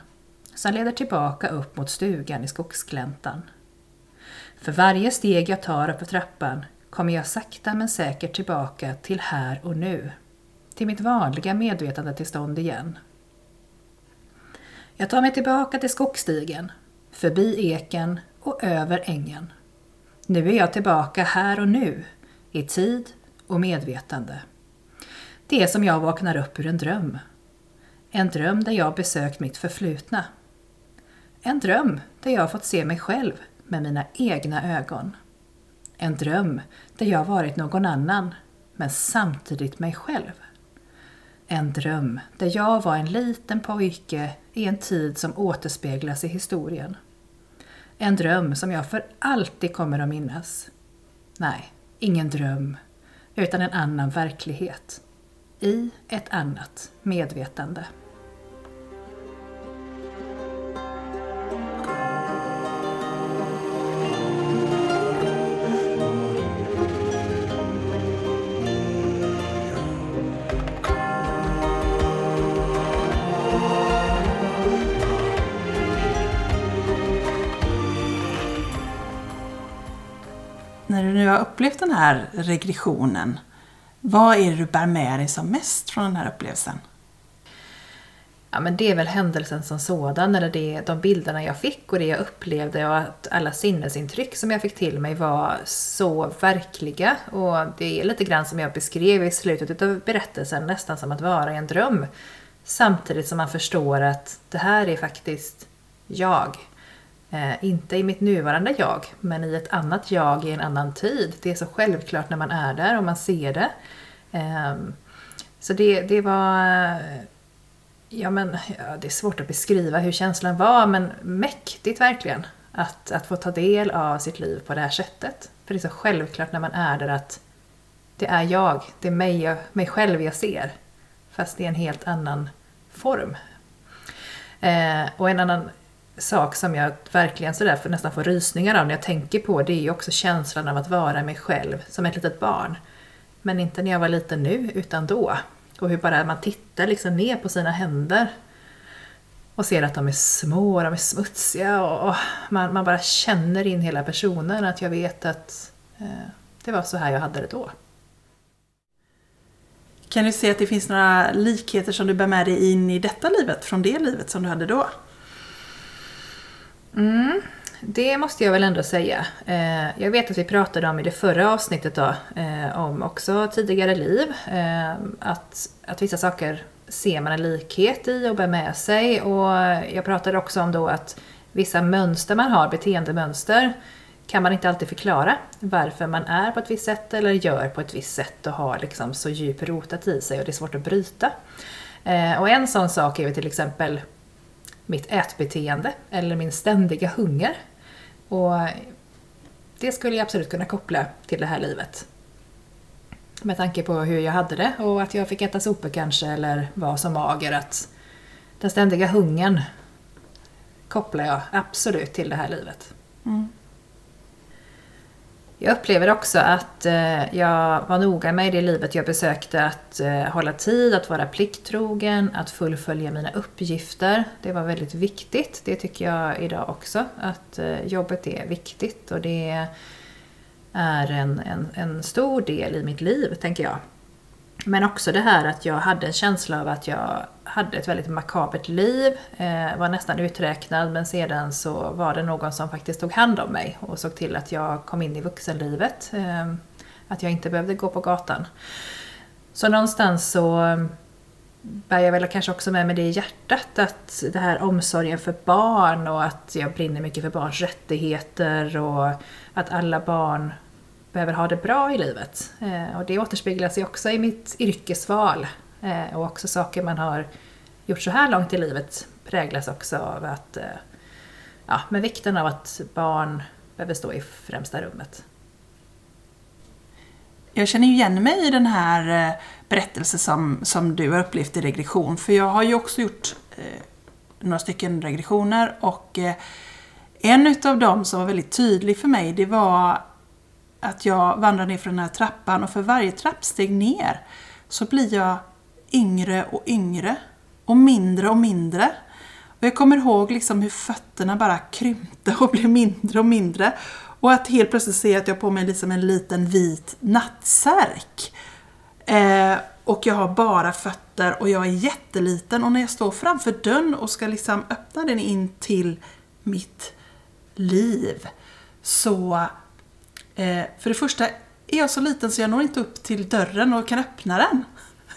som 0.55 0.73
leder 0.73 0.91
tillbaka 0.91 1.47
upp 1.47 1.77
mot 1.77 1.89
stugan 1.89 2.43
i 2.43 2.47
skogsgläntan. 2.47 3.41
För 4.57 4.71
varje 4.71 5.11
steg 5.11 5.49
jag 5.49 5.61
tar 5.61 5.89
upp 5.89 5.99
för 5.99 6.05
trappan 6.05 6.65
kommer 6.89 7.13
jag 7.13 7.27
sakta 7.27 7.73
men 7.73 7.89
säkert 7.89 8.35
tillbaka 8.35 8.93
till 8.93 9.19
här 9.19 9.59
och 9.63 9.77
nu. 9.77 10.11
Till 10.75 10.87
mitt 10.87 11.01
vanliga 11.01 11.53
medvetandetillstånd 11.53 12.59
igen. 12.59 12.97
Jag 14.95 15.09
tar 15.09 15.21
mig 15.21 15.33
tillbaka 15.33 15.77
till 15.77 15.89
skogsstigen, 15.89 16.71
förbi 17.11 17.71
eken 17.71 18.19
och 18.39 18.63
över 18.63 19.03
ängen. 19.05 19.51
Nu 20.27 20.49
är 20.49 20.57
jag 20.57 20.73
tillbaka 20.73 21.23
här 21.23 21.59
och 21.59 21.67
nu, 21.67 22.05
i 22.51 22.63
tid 22.63 23.09
och 23.47 23.59
medvetande. 23.59 24.41
Det 25.47 25.63
är 25.63 25.67
som 25.67 25.83
jag 25.83 25.99
vaknar 25.99 26.37
upp 26.37 26.59
ur 26.59 26.67
en 26.67 26.77
dröm. 26.77 27.17
En 28.11 28.29
dröm 28.29 28.63
där 28.63 28.71
jag 28.71 28.95
besökt 28.95 29.39
mitt 29.39 29.57
förflutna. 29.57 30.25
En 31.41 31.59
dröm 31.59 31.99
där 32.23 32.31
jag 32.31 32.51
fått 32.51 32.65
se 32.65 32.85
mig 32.85 32.99
själv 32.99 33.33
med 33.63 33.83
mina 33.83 34.05
egna 34.13 34.77
ögon. 34.77 35.15
En 35.97 36.15
dröm 36.15 36.61
där 36.97 37.05
jag 37.05 37.25
varit 37.25 37.55
någon 37.55 37.85
annan, 37.85 38.35
men 38.75 38.89
samtidigt 38.89 39.79
mig 39.79 39.93
själv. 39.93 40.33
En 41.47 41.73
dröm 41.73 42.19
där 42.37 42.55
jag 42.55 42.83
var 42.83 42.95
en 42.95 43.11
liten 43.11 43.59
pojke 43.59 44.31
i 44.53 44.65
en 44.65 44.77
tid 44.77 45.17
som 45.17 45.37
återspeglas 45.37 46.23
i 46.23 46.27
historien. 46.27 46.97
En 47.97 48.15
dröm 48.15 48.55
som 48.55 48.71
jag 48.71 48.89
för 48.89 49.05
alltid 49.19 49.73
kommer 49.73 49.99
att 49.99 50.09
minnas. 50.09 50.69
Nej, 51.39 51.73
ingen 51.99 52.29
dröm, 52.29 52.77
utan 53.35 53.61
en 53.61 53.71
annan 53.71 54.09
verklighet. 54.09 55.01
I 55.59 55.89
ett 56.07 56.29
annat 56.29 56.91
medvetande. 57.03 57.85
Har 81.35 81.45
upplevt 81.45 81.79
den 81.79 81.91
här 81.91 82.29
regressionen, 82.33 83.39
vad 84.01 84.37
är 84.37 84.51
det 84.51 84.55
du 84.55 84.65
bär 84.65 84.85
med 84.85 85.19
dig 85.19 85.27
som 85.27 85.47
mest 85.47 85.89
från 85.89 86.03
den 86.03 86.15
här 86.15 86.27
upplevelsen? 86.27 86.79
Ja, 88.51 88.59
men 88.59 88.77
det 88.77 88.91
är 88.91 88.95
väl 88.95 89.07
händelsen 89.07 89.63
som 89.63 89.79
sådan, 89.79 90.35
eller 90.35 90.49
det, 90.49 90.81
de 90.85 90.99
bilderna 91.01 91.43
jag 91.43 91.57
fick 91.57 91.93
och 91.93 91.99
det 91.99 92.05
jag 92.05 92.19
upplevde 92.19 92.87
och 92.87 92.97
att 92.97 93.27
alla 93.31 93.51
sinnesintryck 93.51 94.35
som 94.35 94.51
jag 94.51 94.61
fick 94.61 94.75
till 94.75 94.99
mig 94.99 95.15
var 95.15 95.57
så 95.65 96.31
verkliga. 96.39 97.17
Och 97.31 97.57
det 97.77 98.01
är 98.01 98.03
lite 98.03 98.23
grann 98.23 98.45
som 98.45 98.59
jag 98.59 98.73
beskrev 98.73 99.23
i 99.23 99.31
slutet 99.31 99.81
av 99.81 99.99
berättelsen, 100.05 100.67
nästan 100.67 100.97
som 100.97 101.11
att 101.11 101.21
vara 101.21 101.53
i 101.53 101.57
en 101.57 101.67
dröm. 101.67 102.05
Samtidigt 102.63 103.27
som 103.27 103.37
man 103.37 103.49
förstår 103.49 104.01
att 104.01 104.39
det 104.49 104.57
här 104.57 104.89
är 104.89 104.97
faktiskt 104.97 105.67
jag. 106.07 106.57
Eh, 107.35 107.63
inte 107.65 107.97
i 107.97 108.03
mitt 108.03 108.21
nuvarande 108.21 108.75
jag, 108.77 109.05
men 109.19 109.43
i 109.43 109.55
ett 109.55 109.73
annat 109.73 110.11
jag 110.11 110.45
i 110.45 110.51
en 110.51 110.61
annan 110.61 110.93
tid. 110.93 111.35
Det 111.41 111.51
är 111.51 111.55
så 111.55 111.65
självklart 111.65 112.29
när 112.29 112.37
man 112.37 112.51
är 112.51 112.73
där 112.73 112.97
och 112.97 113.03
man 113.03 113.15
ser 113.15 113.53
det. 113.53 113.69
Eh, 114.31 114.75
så 115.59 115.73
det, 115.73 116.01
det 116.01 116.21
var... 116.21 116.65
Eh, 116.65 117.21
ja, 118.09 118.29
men, 118.29 118.57
ja, 118.77 118.97
det 119.01 119.07
är 119.07 119.11
svårt 119.11 119.39
att 119.39 119.47
beskriva 119.47 119.99
hur 119.99 120.11
känslan 120.11 120.57
var, 120.57 120.87
men 120.87 121.11
mäktigt 121.21 122.01
verkligen. 122.01 122.45
Att, 122.71 123.11
att 123.11 123.25
få 123.25 123.35
ta 123.35 123.51
del 123.51 123.91
av 123.91 124.17
sitt 124.17 124.39
liv 124.39 124.61
på 124.67 124.75
det 124.75 124.81
här 124.81 124.89
sättet. 124.89 125.49
För 125.65 125.73
det 125.73 125.77
är 125.77 125.89
så 125.89 125.95
självklart 125.95 126.51
när 126.51 126.59
man 126.59 126.71
är 126.71 126.97
där 126.97 127.07
att 127.07 127.39
det 128.17 128.27
är 128.27 128.43
jag, 128.43 128.83
det 128.99 129.07
är 129.07 129.11
mig, 129.11 129.41
jag, 129.41 129.57
mig 129.73 129.87
själv 129.87 130.21
jag 130.21 130.35
ser. 130.35 130.71
Fast 131.31 131.61
i 131.61 131.65
en 131.65 131.75
helt 131.75 132.07
annan 132.07 132.49
form. 132.91 133.37
Eh, 134.61 135.09
och 135.17 135.29
en 135.29 135.39
annan 135.39 135.69
sak 136.17 136.55
som 136.55 136.75
jag 136.75 136.91
verkligen 137.11 137.53
sådär 137.53 137.75
för 137.75 137.89
nästan 137.89 138.11
får 138.11 138.23
rysningar 138.23 138.75
av 138.75 138.87
när 138.87 138.93
jag 138.93 139.01
tänker 139.01 139.39
på 139.39 139.61
det 139.61 139.73
är 139.73 139.81
ju 139.81 139.89
också 139.89 140.11
känslan 140.11 140.67
av 140.67 140.77
att 140.77 140.89
vara 140.89 141.23
mig 141.23 141.35
själv 141.35 141.83
som 141.89 142.05
ett 142.05 142.15
litet 142.15 142.39
barn. 142.39 142.77
Men 143.41 143.59
inte 143.59 143.83
när 143.83 143.91
jag 143.91 143.99
var 143.99 144.09
liten 144.09 144.43
nu, 144.43 144.71
utan 144.73 145.07
då. 145.07 145.37
Och 145.79 145.89
hur 145.89 145.97
bara 145.97 146.23
man 146.23 146.41
tittar 146.41 146.87
liksom 146.87 147.17
ner 147.17 147.35
på 147.35 147.49
sina 147.49 147.71
händer 147.71 148.27
och 149.55 149.65
ser 149.65 149.83
att 149.83 149.93
de 149.93 150.07
är 150.07 150.11
små, 150.11 150.83
de 150.83 150.93
är 150.93 150.97
smutsiga 150.97 151.83
och 151.83 152.15
man, 152.49 152.73
man 152.73 152.85
bara 152.85 152.99
känner 152.99 153.67
in 153.67 153.81
hela 153.81 154.03
personen 154.03 154.65
att 154.65 154.81
jag 154.81 154.89
vet 154.89 155.25
att 155.25 155.71
eh, 155.97 156.07
det 156.63 156.71
var 156.71 156.81
så 156.81 156.97
här 156.97 157.11
jag 157.11 157.19
hade 157.19 157.41
det 157.41 157.47
då. 157.51 157.69
Kan 160.09 160.25
du 160.25 160.31
se 160.31 160.51
att 160.51 160.57
det 160.57 160.67
finns 160.67 160.89
några 160.89 161.31
likheter 161.31 161.91
som 161.91 162.07
du 162.07 162.13
bär 162.13 162.27
med 162.27 162.45
dig 162.45 162.71
in 162.71 162.89
i 162.89 162.99
detta 162.99 163.29
livet 163.29 163.65
från 163.65 163.81
det 163.81 163.99
livet 163.99 164.29
som 164.29 164.43
du 164.43 164.49
hade 164.49 164.65
då? 164.65 164.89
Mm, 166.95 167.41
det 167.81 168.17
måste 168.17 168.43
jag 168.43 168.51
väl 168.51 168.63
ändå 168.63 168.83
säga. 168.83 169.25
Eh, 169.45 170.01
jag 170.03 170.11
vet 170.11 170.31
att 170.31 170.37
vi 170.37 170.43
pratade 170.43 170.87
om 170.87 170.99
i 170.99 171.03
det 171.03 171.11
förra 171.11 171.53
avsnittet 171.53 171.95
då, 171.95 172.15
eh, 172.35 172.79
om 172.79 173.03
också 173.03 173.47
tidigare 173.53 173.95
liv, 173.95 174.33
eh, 174.47 174.91
att, 175.19 175.69
att 175.85 176.01
vissa 176.01 176.17
saker 176.17 176.63
ser 176.87 177.21
man 177.21 177.33
en 177.33 177.43
likhet 177.43 178.07
i 178.07 178.29
och 178.29 178.35
bär 178.35 178.47
med 178.47 178.75
sig. 178.75 179.21
Och 179.21 179.49
jag 179.93 180.05
pratade 180.05 180.37
också 180.37 180.61
om 180.61 180.71
då 180.71 180.87
att 180.87 181.19
vissa 181.51 181.81
mönster 181.81 182.35
man 182.35 182.51
har, 182.51 182.69
beteendemönster, 182.69 183.73
kan 184.27 184.43
man 184.43 184.53
inte 184.53 184.69
alltid 184.69 184.87
förklara 184.87 185.37
varför 185.59 186.07
man 186.07 186.23
är 186.25 186.51
på 186.51 186.59
ett 186.59 186.71
visst 186.71 186.85
sätt 186.85 187.13
eller 187.13 187.31
gör 187.31 187.69
på 187.69 187.81
ett 187.81 187.93
visst 187.93 188.15
sätt 188.15 188.47
och 188.47 188.53
har 188.53 188.79
liksom 188.79 189.13
så 189.13 189.29
djupt 189.29 189.63
rotat 189.63 190.07
i 190.07 190.21
sig 190.21 190.39
och 190.39 190.45
det 190.45 190.51
är 190.51 190.53
svårt 190.53 190.75
att 190.75 190.83
bryta. 190.83 191.31
Eh, 192.03 192.41
och 192.41 192.49
en 192.49 192.67
sån 192.67 192.89
sak 192.89 193.19
är 193.19 193.27
ju 193.27 193.33
till 193.33 193.47
exempel 193.47 194.01
mitt 194.85 195.11
ätbeteende 195.11 195.93
eller 196.09 196.35
min 196.35 196.51
ständiga 196.51 197.07
hunger. 197.15 197.57
Och 198.27 198.53
det 199.79 199.91
skulle 199.91 200.15
jag 200.15 200.23
absolut 200.23 200.49
kunna 200.49 200.65
koppla 200.65 201.05
till 201.25 201.39
det 201.39 201.45
här 201.45 201.59
livet. 201.59 202.07
Med 203.41 203.57
tanke 203.57 203.83
på 203.83 203.93
hur 203.93 204.19
jag 204.19 204.31
hade 204.31 204.55
det 204.55 204.73
och 204.79 205.01
att 205.01 205.13
jag 205.13 205.27
fick 205.27 205.41
äta 205.41 205.59
sopor 205.59 205.89
kanske 205.89 206.27
eller 206.27 206.67
var 206.73 206.97
så 206.97 207.09
mager 207.09 207.51
att 207.51 207.89
den 208.59 208.69
ständiga 208.69 209.07
hungern 209.07 209.61
kopplar 210.87 211.25
jag 211.25 211.41
absolut 211.51 212.13
till 212.13 212.29
det 212.29 212.35
här 212.35 212.49
livet. 212.49 212.93
Mm. 213.25 213.49
Jag 215.57 215.77
upplever 215.77 216.09
också 216.09 216.39
att 216.39 216.85
eh, 216.85 217.35
jag 217.35 217.87
var 217.87 217.99
noga 217.99 218.31
med 218.31 218.47
i 218.47 218.51
det 218.51 218.61
livet 218.61 218.95
jag 218.95 219.05
besökte 219.05 219.63
att 219.63 219.99
eh, 219.99 220.23
hålla 220.23 220.53
tid, 220.53 220.93
att 220.93 221.09
vara 221.09 221.25
plikttrogen, 221.25 222.29
att 222.33 222.51
fullfölja 222.51 223.11
mina 223.11 223.31
uppgifter. 223.31 224.23
Det 224.41 224.51
var 224.51 224.63
väldigt 224.63 224.93
viktigt. 224.93 225.61
Det 225.65 225.75
tycker 225.75 226.05
jag 226.05 226.39
idag 226.39 226.69
också, 226.69 227.05
att 227.17 227.59
eh, 227.59 227.85
jobbet 227.85 228.27
är 228.27 228.47
viktigt 228.47 229.11
och 229.11 229.21
det 229.21 229.67
är 230.73 231.11
en, 231.11 231.39
en, 231.39 231.67
en 231.73 232.03
stor 232.03 232.41
del 232.41 232.75
i 232.75 232.83
mitt 232.83 233.01
liv, 233.01 233.35
tänker 233.35 233.63
jag. 233.63 233.77
Men 234.65 234.83
också 234.83 235.11
det 235.11 235.19
här 235.19 235.45
att 235.45 235.65
jag 235.65 235.75
hade 235.75 236.07
en 236.07 236.13
känsla 236.13 236.61
av 236.61 236.67
att 236.67 236.87
jag 236.87 237.25
hade 237.43 237.77
ett 237.77 237.87
väldigt 237.87 238.07
makabert 238.07 238.67
liv, 238.67 239.13
eh, 239.37 239.77
var 239.77 239.89
nästan 239.89 240.19
uträknad 240.19 240.91
men 240.91 241.05
sedan 241.05 241.53
så 241.53 241.91
var 241.91 242.13
det 242.13 242.23
någon 242.23 242.53
som 242.53 242.69
faktiskt 242.69 242.99
tog 242.99 243.11
hand 243.11 243.39
om 243.39 243.51
mig 243.51 243.77
och 243.79 243.99
såg 243.99 244.15
till 244.15 244.35
att 244.35 244.51
jag 244.51 244.85
kom 244.85 245.01
in 245.01 245.15
i 245.15 245.21
vuxenlivet. 245.21 246.11
Eh, 246.13 246.53
att 247.07 247.23
jag 247.23 247.31
inte 247.31 247.49
behövde 247.49 247.73
gå 247.73 247.87
på 247.87 248.01
gatan. 248.01 248.47
Så 249.53 249.69
någonstans 249.69 250.31
så 250.31 250.65
eh, 250.65 250.85
bär 251.61 251.99
jag 251.99 252.11
väl 252.11 252.27
kanske 252.27 252.51
också 252.51 252.71
med 252.71 252.87
mig 252.87 252.95
det 252.95 253.01
i 253.01 253.09
hjärtat, 253.09 253.79
att 253.79 254.23
det 254.33 254.39
här 254.39 254.63
omsorgen 254.63 255.19
för 255.19 255.35
barn 255.45 256.07
och 256.07 256.23
att 256.23 256.55
jag 256.55 256.73
brinner 256.73 257.01
mycket 257.01 257.23
för 257.23 257.29
barns 257.29 257.61
rättigheter 257.61 258.77
och 258.77 259.09
att 259.53 259.71
alla 259.71 259.99
barn 259.99 260.53
behöver 261.15 261.33
ha 261.33 261.47
det 261.47 261.63
bra 261.63 261.93
i 261.93 261.97
livet. 261.97 262.53
Eh, 262.59 262.97
och 262.99 263.05
det 263.05 263.19
återspeglar 263.19 263.69
sig 263.69 263.83
också 263.83 264.09
i 264.09 264.19
mitt 264.19 264.55
yrkesval. 264.59 265.47
Eh, 265.81 266.15
och 266.15 266.25
också 266.25 266.47
saker 266.47 266.83
man 266.83 266.97
har 266.97 267.27
gjort 267.85 268.01
så 268.01 268.11
här 268.11 268.31
långt 268.31 268.53
i 268.53 268.57
livet 268.57 269.07
präglas 269.25 269.67
också 269.67 269.97
av 269.97 270.25
att, 270.25 270.57
eh, 270.57 270.63
ja, 271.65 271.81
med 271.89 272.01
vikten 272.01 272.37
av 272.37 272.45
att 272.45 272.81
barn 272.93 273.43
behöver 273.75 273.93
stå 273.93 274.13
i 274.13 274.21
främsta 274.21 274.81
rummet. 274.81 275.23
Jag 277.53 277.67
känner 277.67 277.87
igen 277.87 278.23
mig 278.23 278.47
i 278.47 278.49
den 278.49 278.65
här 278.65 279.29
eh, 279.29 279.35
berättelsen 279.69 280.19
som, 280.19 280.59
som 280.63 280.95
du 280.95 281.11
har 281.11 281.19
upplevt 281.19 281.57
i 281.57 281.61
regression, 281.61 282.17
för 282.17 282.33
jag 282.33 282.49
har 282.49 282.63
ju 282.63 282.73
också 282.73 283.01
gjort 283.01 283.35
eh, 283.57 283.81
några 284.39 284.59
stycken 284.59 285.01
regressioner 285.01 285.77
och 285.79 286.19
eh, 286.19 286.35
en 287.19 287.47
utav 287.47 287.79
dem 287.79 288.05
som 288.05 288.19
var 288.19 288.27
väldigt 288.27 288.51
tydlig 288.51 288.97
för 288.97 289.07
mig, 289.07 289.33
det 289.33 289.45
var 289.45 290.01
att 290.85 291.05
jag 291.05 291.37
vandrar 291.37 291.65
ner 291.65 291.77
för 291.77 291.89
den 291.89 291.99
här 291.99 292.07
trappan 292.07 292.63
och 292.63 292.69
för 292.69 292.81
varje 292.81 293.11
trappsteg 293.11 293.71
ner 293.71 294.21
så 294.69 294.85
blir 294.85 295.13
jag 295.13 295.37
yngre 295.91 296.45
och 296.51 296.63
yngre 296.65 297.15
och 297.65 297.77
mindre 297.77 298.29
och 298.29 298.37
mindre. 298.37 298.91
Och 299.47 299.63
jag 299.63 299.75
kommer 299.75 299.97
ihåg 299.97 300.31
liksom 300.31 300.61
hur 300.61 300.69
fötterna 300.69 301.35
bara 301.35 301.57
krympte 301.57 302.35
och 302.39 302.49
blev 302.51 302.69
mindre 302.69 303.19
och 303.19 303.25
mindre. 303.25 303.73
Och 304.19 304.31
att 304.31 304.47
helt 304.47 304.69
plötsligt 304.69 304.95
se 304.95 305.15
att 305.15 305.27
jag 305.27 305.35
har 305.35 305.41
på 305.41 305.51
mig 305.51 305.65
liksom 305.65 305.91
en 305.91 306.07
liten 306.07 306.45
vit 306.45 306.95
nattsärk. 306.99 308.33
Eh, 309.05 309.57
och 309.83 310.05
jag 310.05 310.15
har 310.15 310.33
bara 310.33 310.71
fötter 310.71 311.41
och 311.41 311.49
jag 311.49 311.65
är 311.65 311.71
jätteliten 311.71 312.63
och 312.63 312.71
när 312.71 312.79
jag 312.79 312.89
står 312.89 313.11
framför 313.11 313.51
dörren 313.63 313.95
och 313.95 314.09
ska 314.09 314.27
liksom 314.27 314.63
öppna 314.69 315.03
den 315.03 315.19
in 315.19 315.49
till 315.59 315.99
mitt 316.43 316.93
liv 317.55 318.27
så 318.81 319.45
Eh, 320.35 320.63
för 320.79 320.89
det 320.89 320.93
första 320.93 321.27
är 321.67 321.77
jag 321.77 321.89
så 321.89 322.01
liten 322.01 322.31
så 322.31 322.41
jag 322.41 322.49
når 322.49 322.61
inte 322.61 322.79
upp 322.79 323.03
till 323.03 323.29
dörren 323.29 323.73
och 323.73 323.87
kan 323.87 323.99
öppna 323.99 324.37
den. 324.37 324.65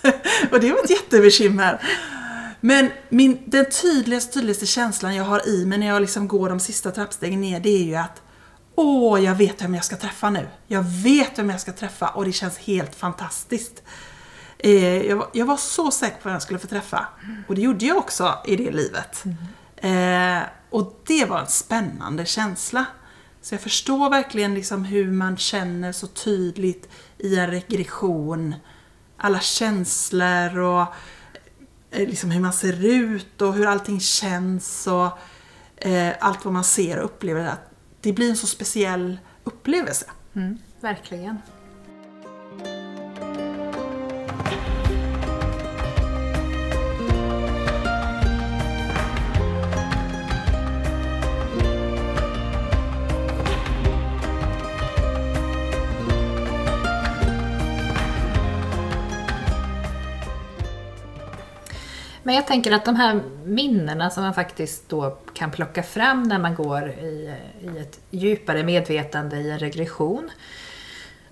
och 0.52 0.60
det 0.60 0.72
var 0.72 0.84
ett 0.84 0.90
jättebekymmer. 0.90 1.82
Men 2.60 2.90
min, 3.08 3.38
den 3.46 3.66
tydligaste, 3.82 4.32
tydligaste 4.32 4.66
känslan 4.66 5.14
jag 5.14 5.24
har 5.24 5.48
i 5.48 5.66
mig 5.66 5.78
när 5.78 5.86
jag 5.86 6.00
liksom 6.00 6.28
går 6.28 6.48
de 6.48 6.60
sista 6.60 6.90
trappstegen 6.90 7.40
ner, 7.40 7.60
det 7.60 7.70
är 7.70 7.84
ju 7.84 7.94
att 7.94 8.22
Åh, 8.80 9.24
jag 9.24 9.34
vet 9.34 9.62
vem 9.62 9.74
jag 9.74 9.84
ska 9.84 9.96
träffa 9.96 10.30
nu. 10.30 10.48
Jag 10.66 10.82
vet 10.82 11.38
vem 11.38 11.50
jag 11.50 11.60
ska 11.60 11.72
träffa 11.72 12.08
och 12.08 12.24
det 12.24 12.32
känns 12.32 12.58
helt 12.58 12.94
fantastiskt. 12.94 13.82
Eh, 14.58 15.06
jag, 15.06 15.16
var, 15.16 15.28
jag, 15.32 15.46
var 15.46 15.56
så 15.56 15.90
säker 15.90 16.16
på 16.16 16.20
vem 16.24 16.32
jag 16.32 16.42
skulle 16.42 16.58
få 16.58 16.66
träffa. 16.66 17.06
Och 17.48 17.54
det 17.54 17.60
gjorde 17.60 17.86
jag 17.86 17.96
också 17.96 18.38
i 18.46 18.56
det 18.56 18.70
livet. 18.70 19.24
Mm. 19.80 20.38
Eh, 20.38 20.42
och 20.70 21.02
det 21.06 21.24
var 21.24 21.40
en 21.40 21.46
spännande 21.46 22.26
känsla. 22.26 22.86
Så 23.40 23.54
jag 23.54 23.62
förstår 23.62 24.10
verkligen 24.10 24.54
liksom 24.54 24.84
hur 24.84 25.12
man 25.12 25.36
känner 25.36 25.92
så 25.92 26.06
tydligt 26.06 26.88
i 27.18 27.36
en 27.36 27.50
regression. 27.50 28.54
Alla 29.16 29.40
känslor 29.40 30.58
och 30.58 30.86
eh, 31.90 32.08
liksom 32.08 32.30
hur 32.30 32.40
man 32.40 32.52
ser 32.52 32.84
ut 32.86 33.42
och 33.42 33.54
hur 33.54 33.66
allting 33.66 34.00
känns 34.00 34.86
och 34.86 35.18
eh, 35.76 36.14
allt 36.20 36.44
vad 36.44 36.54
man 36.54 36.64
ser 36.64 36.98
och 36.98 37.04
upplever. 37.04 37.44
Att 37.44 37.70
det 38.00 38.12
blir 38.12 38.30
en 38.30 38.36
så 38.36 38.46
speciell 38.46 39.18
upplevelse. 39.44 40.06
Mm, 40.34 40.58
verkligen. 40.80 41.38
Men 62.28 62.34
jag 62.34 62.46
tänker 62.46 62.72
att 62.72 62.84
de 62.84 62.96
här 62.96 63.20
minnena 63.44 64.10
som 64.10 64.22
man 64.22 64.34
faktiskt 64.34 64.88
då 64.88 65.18
kan 65.34 65.50
plocka 65.50 65.82
fram 65.82 66.22
när 66.22 66.38
man 66.38 66.54
går 66.54 66.88
i, 66.88 67.34
i 67.60 67.78
ett 67.78 68.00
djupare 68.10 68.62
medvetande 68.62 69.36
i 69.36 69.50
en 69.50 69.58
regression. 69.58 70.30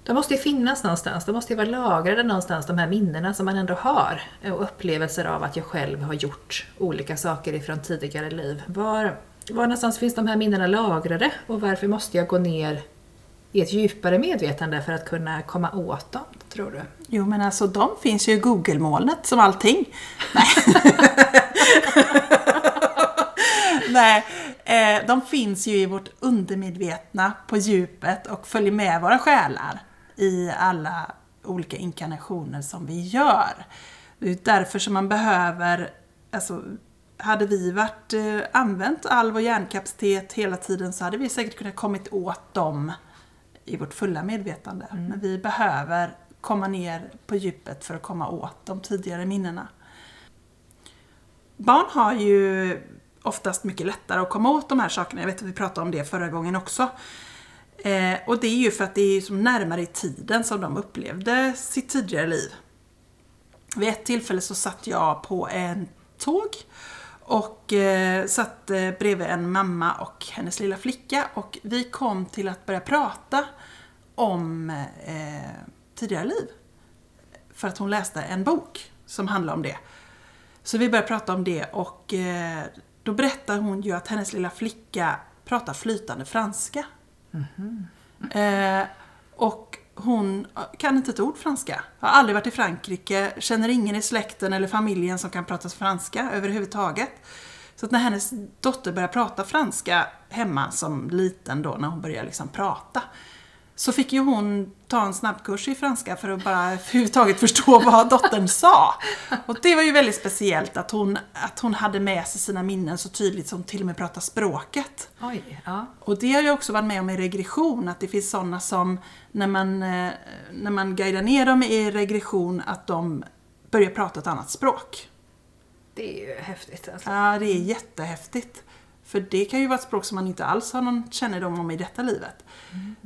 De 0.02 0.14
måste 0.14 0.34
ju 0.34 0.40
finnas 0.40 0.84
någonstans, 0.84 1.24
de 1.24 1.32
måste 1.32 1.52
ju 1.52 1.56
vara 1.56 1.68
lagrade 1.68 2.22
någonstans, 2.22 2.66
de 2.66 2.78
här 2.78 2.86
minnena 2.86 3.34
som 3.34 3.46
man 3.46 3.56
ändå 3.56 3.74
har. 3.74 4.20
Och 4.44 4.62
upplevelser 4.62 5.24
av 5.24 5.42
att 5.42 5.56
jag 5.56 5.64
själv 5.64 6.02
har 6.02 6.14
gjort 6.14 6.66
olika 6.78 7.16
saker 7.16 7.52
ifrån 7.52 7.82
tidigare 7.82 8.30
liv. 8.30 8.62
Var, 8.66 9.16
var 9.50 9.62
någonstans 9.62 9.98
finns 9.98 10.14
de 10.14 10.26
här 10.26 10.36
minnena 10.36 10.66
lagrade 10.66 11.30
och 11.46 11.60
varför 11.60 11.88
måste 11.88 12.16
jag 12.16 12.26
gå 12.26 12.38
ner 12.38 12.82
i 13.52 13.60
ett 13.60 13.72
djupare 13.72 14.18
medvetande 14.18 14.82
för 14.82 14.92
att 14.92 15.04
kunna 15.04 15.42
komma 15.42 15.70
åt 15.72 16.12
dem, 16.12 16.24
tror 16.56 16.70
du? 16.70 16.82
Jo, 17.08 17.26
men 17.26 17.40
alltså 17.40 17.66
de 17.66 17.90
finns 18.02 18.28
ju 18.28 18.32
i 18.32 18.38
Google-molnet 18.38 19.26
som 19.26 19.40
allting. 19.40 19.88
Nej, 20.34 20.46
Nej 23.90 24.24
eh, 24.64 25.06
de 25.06 25.20
finns 25.20 25.66
ju 25.66 25.76
i 25.76 25.86
vårt 25.86 26.08
undermedvetna 26.20 27.32
på 27.46 27.56
djupet 27.56 28.26
och 28.26 28.46
följer 28.46 28.72
med 28.72 29.00
våra 29.00 29.18
själar 29.18 29.80
i 30.16 30.50
alla 30.58 31.12
olika 31.44 31.76
inkarnationer 31.76 32.62
som 32.62 32.86
vi 32.86 33.00
gör. 33.00 33.66
Det 34.18 34.30
är 34.30 34.38
därför 34.42 34.78
som 34.78 34.94
man 34.94 35.08
behöver, 35.08 35.90
alltså 36.30 36.62
hade 37.18 37.46
vi 37.46 37.70
varit, 37.70 38.12
eh, 38.12 38.40
använt 38.52 39.06
all 39.06 39.32
vår 39.32 39.42
hjärnkapacitet 39.42 40.32
hela 40.32 40.56
tiden 40.56 40.92
så 40.92 41.04
hade 41.04 41.16
vi 41.16 41.28
säkert 41.28 41.56
kunnat 41.58 41.76
kommit 41.76 42.12
åt 42.12 42.54
dem 42.54 42.92
i 43.64 43.76
vårt 43.76 43.94
fulla 43.94 44.22
medvetande. 44.22 44.86
Mm. 44.90 45.04
Men 45.04 45.20
vi 45.20 45.38
behöver 45.38 46.16
komma 46.46 46.68
ner 46.68 47.10
på 47.26 47.36
djupet 47.36 47.84
för 47.84 47.94
att 47.94 48.02
komma 48.02 48.28
åt 48.28 48.66
de 48.66 48.80
tidigare 48.80 49.26
minnena. 49.26 49.68
Barn 51.56 51.86
har 51.88 52.14
ju 52.14 52.80
oftast 53.22 53.64
mycket 53.64 53.86
lättare 53.86 54.20
att 54.20 54.30
komma 54.30 54.50
åt 54.50 54.68
de 54.68 54.80
här 54.80 54.88
sakerna. 54.88 55.22
Jag 55.22 55.26
vet 55.26 55.36
att 55.36 55.48
vi 55.48 55.52
pratade 55.52 55.80
om 55.80 55.90
det 55.90 56.04
förra 56.04 56.28
gången 56.28 56.56
också. 56.56 56.88
Eh, 57.78 58.14
och 58.26 58.40
det 58.40 58.46
är 58.46 58.56
ju 58.56 58.70
för 58.70 58.84
att 58.84 58.94
det 58.94 59.00
är 59.00 59.20
som 59.20 59.42
närmare 59.42 59.82
i 59.82 59.86
tiden 59.86 60.44
som 60.44 60.60
de 60.60 60.76
upplevde 60.76 61.52
sitt 61.56 61.88
tidigare 61.88 62.26
liv. 62.26 62.54
Vid 63.76 63.88
ett 63.88 64.04
tillfälle 64.04 64.40
så 64.40 64.54
satt 64.54 64.86
jag 64.86 65.22
på 65.22 65.48
en 65.48 65.88
tåg 66.18 66.48
och 67.20 67.72
eh, 67.72 68.26
satt 68.26 68.70
eh, 68.70 68.90
bredvid 68.98 69.26
en 69.26 69.50
mamma 69.50 69.92
och 69.92 70.26
hennes 70.32 70.60
lilla 70.60 70.76
flicka 70.76 71.26
och 71.34 71.58
vi 71.62 71.84
kom 71.84 72.26
till 72.26 72.48
att 72.48 72.66
börja 72.66 72.80
prata 72.80 73.44
om 74.14 74.70
eh, 75.06 75.75
tidigare 75.96 76.24
liv. 76.24 76.48
För 77.54 77.68
att 77.68 77.78
hon 77.78 77.90
läste 77.90 78.22
en 78.22 78.44
bok 78.44 78.92
som 79.06 79.28
handlar 79.28 79.54
om 79.54 79.62
det. 79.62 79.76
Så 80.62 80.78
vi 80.78 80.88
började 80.88 81.08
prata 81.08 81.34
om 81.34 81.44
det 81.44 81.64
och 81.64 82.14
eh, 82.14 82.62
då 83.02 83.14
berättar 83.14 83.58
hon 83.58 83.80
ju 83.80 83.92
att 83.92 84.08
hennes 84.08 84.32
lilla 84.32 84.50
flicka 84.50 85.20
pratar 85.44 85.74
flytande 85.74 86.24
franska. 86.24 86.84
Eh, 88.30 88.86
och 89.36 89.78
hon 89.94 90.46
kan 90.78 90.96
inte 90.96 91.10
ett 91.10 91.20
ord 91.20 91.36
franska. 91.36 91.84
Har 91.98 92.08
aldrig 92.08 92.34
varit 92.34 92.46
i 92.46 92.50
Frankrike, 92.50 93.32
känner 93.38 93.68
ingen 93.68 93.96
i 93.96 94.02
släkten 94.02 94.52
eller 94.52 94.68
familjen 94.68 95.18
som 95.18 95.30
kan 95.30 95.44
prata 95.44 95.68
franska 95.68 96.30
överhuvudtaget. 96.32 97.10
Så 97.76 97.86
att 97.86 97.92
när 97.92 97.98
hennes 97.98 98.32
dotter 98.60 98.92
började 98.92 99.12
prata 99.12 99.44
franska 99.44 100.06
hemma 100.28 100.70
som 100.70 101.10
liten 101.10 101.62
då, 101.62 101.76
när 101.78 101.88
hon 101.88 102.00
började 102.00 102.26
liksom 102.26 102.48
prata, 102.48 103.02
så 103.76 103.92
fick 103.92 104.12
ju 104.12 104.20
hon 104.20 104.72
ta 104.88 105.06
en 105.06 105.14
snabbkurs 105.14 105.68
i 105.68 105.74
franska 105.74 106.16
för 106.16 106.28
att 106.28 106.44
bara 106.44 106.72
överhuvudtaget 106.72 107.40
förstå 107.40 107.78
vad 107.78 108.08
dottern 108.08 108.48
sa. 108.48 108.94
Och 109.46 109.58
det 109.62 109.74
var 109.74 109.82
ju 109.82 109.92
väldigt 109.92 110.14
speciellt 110.14 110.76
att 110.76 110.90
hon, 110.90 111.18
att 111.32 111.60
hon 111.60 111.74
hade 111.74 112.00
med 112.00 112.26
sig 112.26 112.40
sina 112.40 112.62
minnen 112.62 112.98
så 112.98 113.08
tydligt 113.08 113.48
som 113.48 113.62
till 113.62 113.80
och 113.80 113.86
med 113.86 113.96
pratade 113.96 114.20
språket. 114.20 115.10
Oj, 115.20 115.62
ja. 115.64 115.86
Och 116.00 116.18
det 116.18 116.32
har 116.32 116.42
jag 116.42 116.54
också 116.54 116.72
varit 116.72 116.84
med 116.84 117.00
om 117.00 117.10
i 117.10 117.16
regression, 117.16 117.88
att 117.88 118.00
det 118.00 118.08
finns 118.08 118.30
sådana 118.30 118.60
som 118.60 119.00
när 119.32 119.46
man, 119.46 119.82
eh, 119.82 120.12
när 120.52 120.70
man 120.70 120.96
guidar 120.96 121.22
ner 121.22 121.46
dem 121.46 121.62
i 121.62 121.90
regression, 121.90 122.62
att 122.66 122.86
de 122.86 123.24
börjar 123.70 123.90
prata 123.90 124.20
ett 124.20 124.26
annat 124.26 124.50
språk. 124.50 125.08
Det 125.94 126.22
är 126.22 126.28
ju 126.28 126.40
häftigt 126.40 126.88
alltså. 126.92 127.10
Ja, 127.10 127.38
det 127.38 127.46
är 127.46 127.62
jättehäftigt. 127.62 128.62
För 129.06 129.20
det 129.20 129.44
kan 129.44 129.60
ju 129.60 129.66
vara 129.66 129.78
ett 129.78 129.84
språk 129.84 130.04
som 130.04 130.14
man 130.14 130.26
inte 130.26 130.44
alls 130.44 130.72
har 130.72 130.82
någon 130.82 131.10
kännedom 131.10 131.60
om 131.60 131.70
i 131.70 131.76
detta 131.76 132.02
livet. 132.02 132.44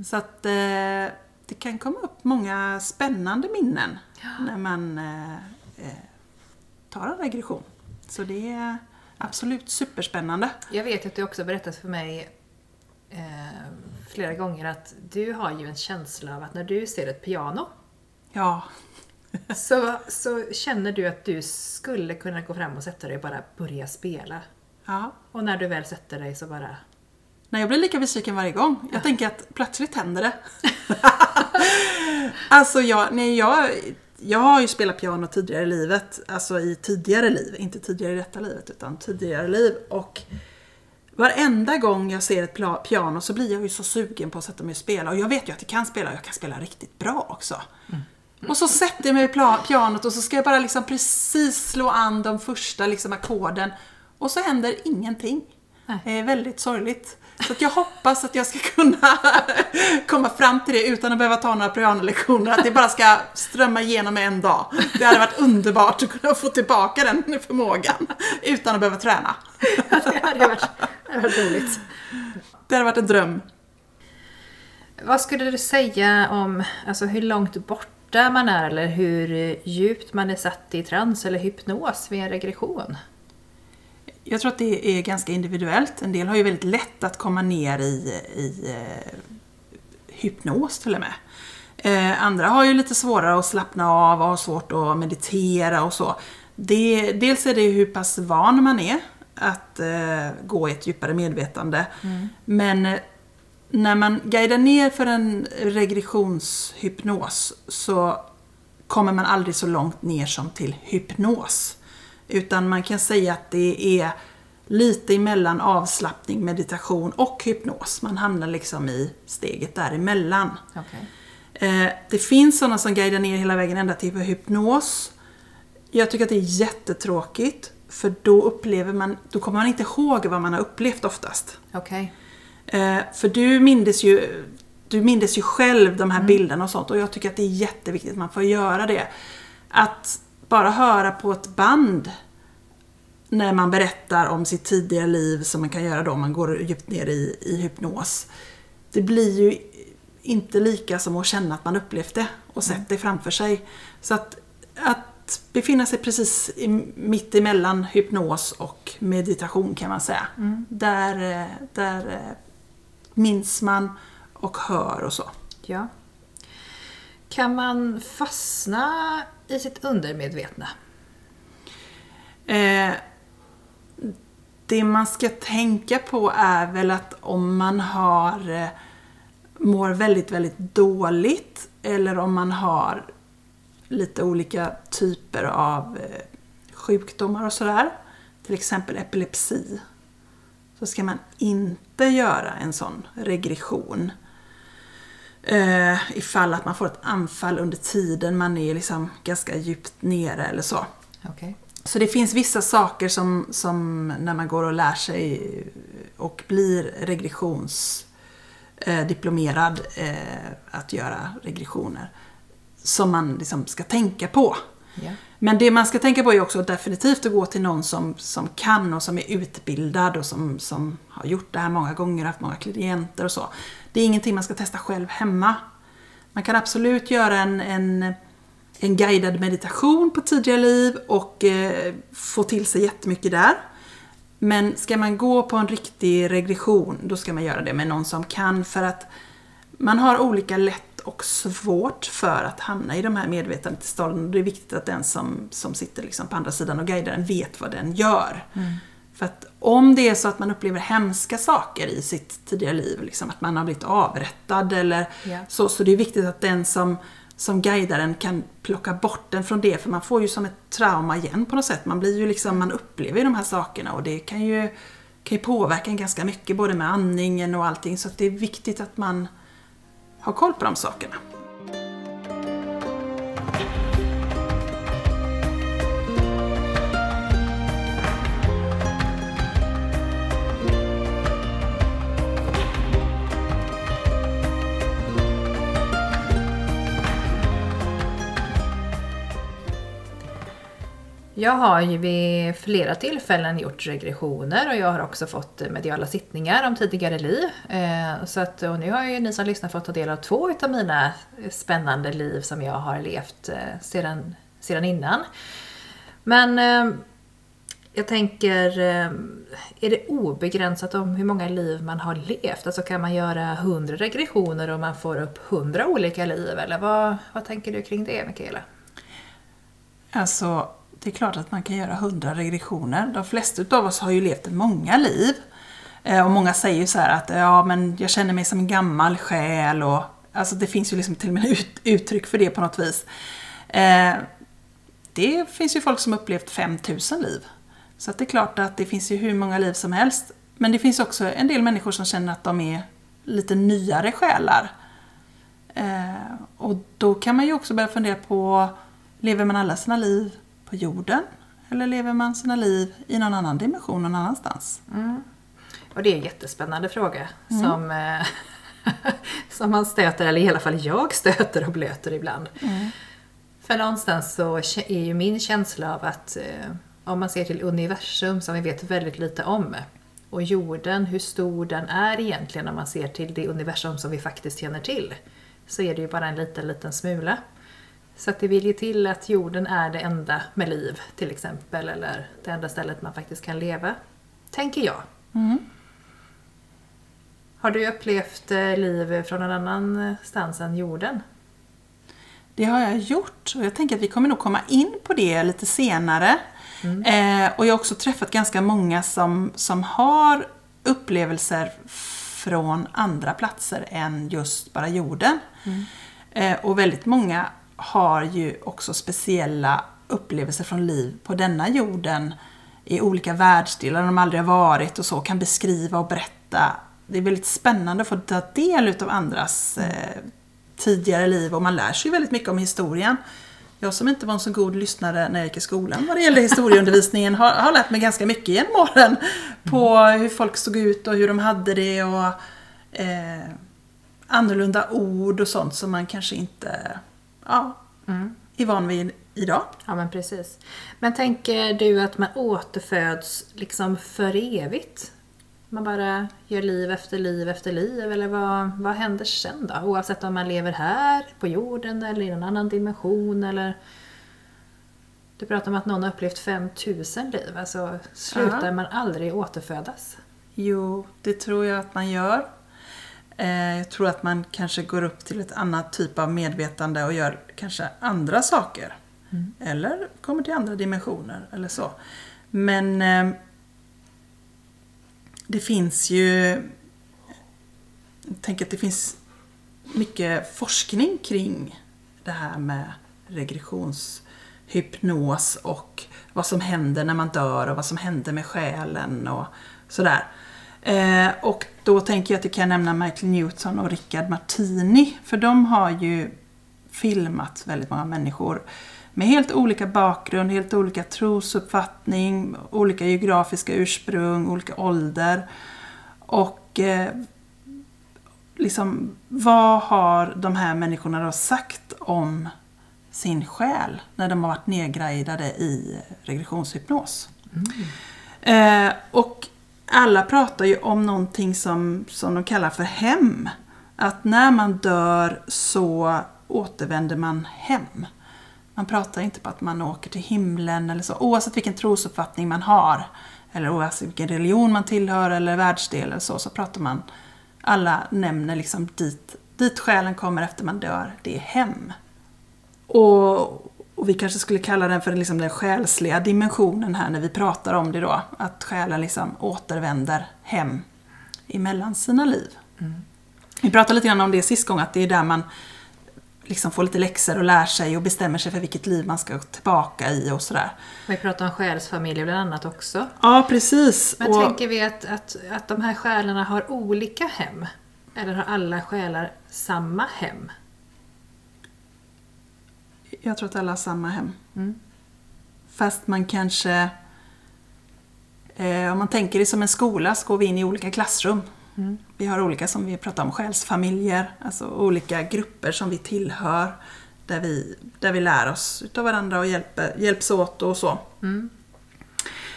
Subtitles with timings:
[0.04, 1.06] Så att eh,
[1.46, 3.98] det kan komma upp många spännande minnen
[4.40, 5.34] när man eh,
[5.76, 5.98] eh,
[6.90, 7.62] tar en regression.
[8.08, 8.78] Så det är
[9.18, 10.50] absolut superspännande.
[10.72, 12.30] Jag vet att du också berättat för mig
[13.10, 13.20] eh,
[14.08, 17.68] flera gånger att du har ju en känsla av att när du ser ett piano
[18.32, 18.62] Ja,
[19.54, 23.42] så, så känner du att du skulle kunna gå fram och sätta dig och bara
[23.56, 24.40] börja spela.
[24.90, 25.12] Ja.
[25.32, 26.76] Och när du väl sätter dig så bara...
[27.48, 28.88] Nej, jag blir lika besviken varje gång.
[28.92, 30.32] Jag tänker att plötsligt händer det.
[32.48, 33.70] alltså, jag, nej, jag,
[34.18, 36.20] jag har ju spelat piano tidigare i livet.
[36.28, 39.74] Alltså i tidigare liv, inte tidigare i detta livet, utan tidigare liv.
[39.90, 40.20] Och
[41.16, 44.64] varenda gång jag ser ett piano så blir jag ju så sugen på att sätta
[44.64, 45.10] mig och spela.
[45.10, 47.62] Och jag vet ju att jag kan spela, och jag kan spela riktigt bra också.
[48.48, 49.34] Och så sätter jag mig vid
[49.66, 53.70] pianot och så ska jag bara liksom precis slå an de första liksom ackorden.
[54.20, 55.42] Och så händer ingenting.
[55.86, 55.98] Nej.
[56.04, 57.16] Det är väldigt sorgligt.
[57.40, 59.18] Så jag hoppas att jag ska kunna
[60.06, 62.52] komma fram till det utan att behöva ta några pianolektioner.
[62.52, 64.66] Att det bara ska strömma igenom en dag.
[64.98, 68.06] Det hade varit underbart att kunna få tillbaka den förmågan
[68.42, 69.36] utan att behöva träna.
[69.90, 70.68] Det hade varit,
[71.06, 71.80] det hade varit roligt.
[72.68, 73.42] Det hade varit en dröm.
[75.02, 80.30] Vad skulle du säga om alltså, hur långt borta man är eller hur djupt man
[80.30, 82.96] är satt i trans eller hypnos vid en regression?
[84.32, 86.02] Jag tror att det är ganska individuellt.
[86.02, 89.12] En del har ju väldigt lätt att komma ner i, i eh,
[90.08, 91.12] hypnos till och med.
[91.76, 95.92] Eh, andra har ju lite svårare att slappna av och har svårt att meditera och
[95.92, 96.16] så.
[96.56, 99.00] Det, dels är det hur pass van man är
[99.34, 101.86] att eh, gå i ett djupare medvetande.
[102.44, 102.98] Men eh,
[103.70, 108.16] när man guidar ner för en regressionshypnos så
[108.86, 111.76] kommer man aldrig så långt ner som till hypnos.
[112.30, 114.10] Utan man kan säga att det är
[114.66, 118.02] lite emellan avslappning, meditation och hypnos.
[118.02, 120.50] Man hamnar liksom i steget däremellan.
[120.70, 121.00] Okay.
[121.68, 125.12] Eh, det finns sådana som guidar ner hela vägen ända till hypnos.
[125.90, 127.72] Jag tycker att det är jättetråkigt.
[127.88, 131.58] För då upplever man, då kommer man inte ihåg vad man har upplevt oftast.
[131.74, 132.14] Okej.
[132.66, 134.44] Eh, för du mindes ju
[134.88, 137.46] du mindes ju själv de här bilderna och sånt och jag tycker att det är
[137.46, 139.08] jätteviktigt att man får göra det.
[139.68, 142.10] Att bara höra på ett band
[143.28, 146.62] när man berättar om sitt tidigare liv som man kan göra då om man går
[146.62, 148.26] djupt ner i, i hypnos.
[148.92, 149.58] Det blir ju
[150.22, 153.64] inte lika som att känna att man upplevt det och sett det framför sig.
[154.00, 154.36] Så att,
[154.76, 160.26] att befinna sig precis i, mitt emellan hypnos och meditation kan man säga.
[160.68, 162.36] Där, eh, där eh,
[163.14, 163.90] minns man
[164.32, 165.30] och hör och så.
[165.62, 165.88] Ja.
[167.30, 170.68] Kan man fastna i sitt undermedvetna?
[172.46, 172.90] Eh,
[174.66, 178.68] det man ska tänka på är väl att om man har eh,
[179.58, 183.06] mår väldigt, väldigt dåligt eller om man har
[183.88, 186.22] lite olika typer av eh,
[186.72, 187.90] sjukdomar och sådär,
[188.42, 189.80] till exempel epilepsi,
[190.78, 194.12] så ska man inte göra en sån regression.
[195.50, 200.44] Eh, ifall att man får ett anfall under tiden man är liksom ganska djupt nere
[200.44, 200.86] eller så.
[201.28, 201.56] Okej.
[201.84, 205.50] Så det finns vissa saker som, som när man går och lär sig
[206.16, 210.16] och blir regressionsdiplomerad eh,
[210.70, 212.12] att göra regressioner
[212.82, 214.56] som man liksom ska tänka på.
[214.94, 215.10] Ja.
[215.38, 218.48] Men det man ska tänka på är också definitivt att gå till någon som, som
[218.54, 222.40] kan och som är utbildad och som, som har gjort det här många gånger, haft
[222.40, 223.48] många klienter och så.
[223.92, 225.54] Det är ingenting man ska testa själv hemma.
[226.32, 228.14] Man kan absolut göra en, en,
[228.78, 233.54] en guidad meditation på tidiga liv och eh, få till sig jättemycket där.
[234.38, 238.04] Men ska man gå på en riktig regression, då ska man göra det med någon
[238.04, 239.06] som kan för att
[239.78, 244.30] man har olika lätt och svårt för att hamna i de här medvetandetillstånden.
[244.30, 247.24] Det är viktigt att den som, som sitter liksom på andra sidan och guidar den
[247.24, 248.44] vet vad den gör.
[248.52, 248.72] Mm.
[249.20, 253.02] För att om det är så att man upplever hemska saker i sitt tidigare liv,
[253.02, 255.38] liksom att man har blivit avrättad eller Ja.
[255.48, 256.96] så, så det är viktigt att den som,
[257.36, 260.70] som guidar en kan plocka bort den från det, för man får ju som ett
[260.70, 261.84] trauma igen på något sätt.
[261.84, 264.68] Man blir ju liksom, man upplever ju de här sakerna och det kan ju,
[265.24, 268.30] kan ju påverka en ganska mycket, både med andningen och allting, så att det är
[268.30, 269.28] viktigt att man
[270.20, 271.16] har koll på de sakerna.
[291.40, 296.66] Jag har ju vid flera tillfällen gjort regressioner och jag har också fått mediala sittningar
[296.66, 297.44] om tidigare liv.
[297.68, 300.50] Eh, så att, och nu har ju ni som lyssnar fått ta del av två
[300.62, 301.12] av mina
[301.50, 305.24] spännande liv som jag har levt eh, sedan, sedan innan.
[306.24, 306.94] Men eh,
[307.92, 308.78] jag tänker,
[309.80, 312.66] är det obegränsat om hur många liv man har levt?
[312.66, 316.58] Alltså kan man göra hundra regressioner och man får upp hundra olika liv?
[316.58, 318.60] Eller vad, vad tänker du kring det, Mikaela?
[320.12, 320.68] Alltså,
[321.02, 323.06] det är klart att man kan göra hundra regressioner.
[323.06, 325.34] De flesta av oss har ju levt många liv.
[326.04, 328.66] Eh, och många säger ju så här att ja, men jag känner mig som en
[328.66, 332.50] gammal själ och alltså det finns ju liksom till och med ut, uttryck för det
[332.50, 333.04] på något vis.
[333.68, 334.14] Eh,
[335.12, 337.46] det finns ju folk som upplevt 5000 liv.
[337.98, 340.32] Så att det är klart att det finns ju hur många liv som helst.
[340.56, 342.82] Men det finns också en del människor som känner att de är
[343.24, 344.72] lite nyare själar.
[345.74, 348.68] Eh, och då kan man ju också börja fundera på,
[349.20, 350.32] lever man alla sina liv
[350.70, 351.22] på jorden?
[351.68, 354.82] Eller lever man sina liv i någon annan dimension någon annanstans?
[355.94, 358.26] Och det är en jättespännande fråga som, eh,
[359.50, 362.48] som man stöter, eller i alla fall jag stöter och blöter ibland.
[363.60, 364.56] För någonstans så
[364.88, 366.70] är ju min känsla av att eh,
[367.04, 369.76] om man ser till universum som vi vet väldigt lite om
[370.30, 374.18] och jorden, hur stor den är egentligen om man ser till det universum som vi
[374.18, 375.14] faktiskt känner till
[375.66, 377.38] så är det ju bara en liten, liten smula.
[378.20, 381.88] Så att det vill ju till att jorden är det enda med liv till exempel
[381.88, 383.94] eller det enda stället man faktiskt kan leva.
[384.50, 385.02] Tänker jag.
[387.58, 391.22] Har du upplevt eh, liv från någon annanstans än jorden?
[392.54, 395.42] Det har jag gjort och jag tänker att vi kommer nog komma in på det
[395.42, 396.38] lite senare.
[396.82, 400.46] Eh, och jag har också träffat ganska många som, som har
[400.82, 405.38] upplevelser från andra platser än just bara jorden.
[406.30, 407.46] Eh, och väldigt många
[407.80, 412.34] har ju också speciella upplevelser från liv på denna jorden
[412.84, 416.76] i olika världsdelar de aldrig har varit och så kan beskriva och berätta.
[417.06, 420.22] Det är väldigt spännande att få ta del av andras eh,
[420.76, 423.16] tidigare liv och man lär sig väldigt mycket om historien.
[423.78, 426.22] Jag som inte var en så god lyssnare när jag gick i skolan vad det
[426.22, 429.16] gäller historieundervisningen har, har lärt mig ganska mycket genom åren
[429.64, 432.24] på hur folk såg ut och hur de hade det och
[432.92, 433.50] eh,
[434.26, 436.98] annorlunda ord och sånt som man kanske inte
[437.50, 437.76] ja,
[438.56, 439.62] är van vid idag.
[439.86, 440.58] Ja men precis.
[440.98, 445.12] Men tänker du att man återföds liksom för evigt?
[445.68, 449.80] Man bara gör liv efter liv efter liv eller vad, vad händer sen då?
[449.88, 453.76] Oavsett om man lever här på jorden eller i en annan dimension eller
[455.38, 458.72] Du pratar om att någon har upplevt 5000 liv, alltså slutar Ja.
[458.72, 460.16] man aldrig återfödas?
[460.54, 462.48] Jo, det tror jag att man gör.
[463.40, 467.12] Eh, Jag tror att man kanske går upp till ett annat typ av medvetande och
[467.12, 468.96] gör kanske andra saker.
[469.60, 471.90] Eller kommer till andra dimensioner eller så.
[472.50, 473.30] Men eh,
[475.46, 476.62] det finns ju...
[478.22, 479.16] Jag tänker att det finns
[479.94, 481.80] mycket forskning kring
[482.24, 482.92] det här med
[483.26, 489.46] regressionshypnos och vad som händer när man dör och vad som händer med själen och
[489.88, 490.26] sådär.
[490.82, 495.36] Eh, och då tänker jag att jag kan nämna Michael Newton och Richard Martini för
[495.36, 496.30] de har ju
[496.90, 498.62] filmat väldigt många människor
[499.14, 505.48] med helt olika bakgrund, helt olika trosuppfattning, olika geografiska ursprung, olika ålder.
[506.18, 507.08] Och eh,
[508.56, 512.48] liksom, vad har de här människorna då sagt om
[513.10, 517.28] sin själ när de har varit nedgradade i regressionshypnos?
[518.42, 519.46] Eh, och
[519.90, 523.48] alla pratar ju om någonting som, som de kallar för hem.
[523.96, 528.06] Att när man dör så återvänder man hem.
[528.74, 532.62] Man pratar inte på att man åker till himlen eller så, oavsett vilken trosuppfattning man
[532.62, 533.06] har.
[533.52, 537.02] Eller oavsett vilken religion man tillhör eller världsdel eller så, så pratar man
[537.62, 541.92] alla nämner liksom dit, dit själen kommer efter man dör, det är hem.
[542.86, 543.66] Och,
[544.00, 547.74] och vi kanske skulle kalla den för liksom den själsliga dimensionen här när vi pratar
[547.74, 548.22] om det då.
[548.38, 550.82] Att själen liksom återvänder hem
[551.48, 552.48] emellan sina liv.
[553.62, 555.42] Vi pratade lite grann om det sist gång, att det är där man
[556.44, 559.38] liksom får lite läxor och lär sig och bestämmer sig för vilket liv man ska
[559.38, 560.70] tillbaka i och sådär.
[561.06, 563.06] Vi pratar om själsfamiljer bland annat också.
[563.22, 564.16] Ja, precis.
[564.18, 567.66] Men och, tänker vi att, att, att de här själarna har olika hem?
[568.14, 570.50] Eller har alla själar samma hem?
[573.20, 574.32] Jag tror att alla har samma hem.
[574.56, 574.74] Mm.
[575.70, 576.90] Fast man kanske...
[578.56, 581.42] Eh, om man tänker det som en skola så går vi in i olika klassrum.
[581.76, 581.98] Mm.
[582.16, 584.30] Vi har olika, som vi pratar om, själsfamiljer.
[584.40, 586.72] Alltså olika grupper som vi tillhör.
[587.26, 590.98] Där vi, där vi lär oss utav varandra och hjälper, hjälps åt och så.
[591.22, 591.50] Mm.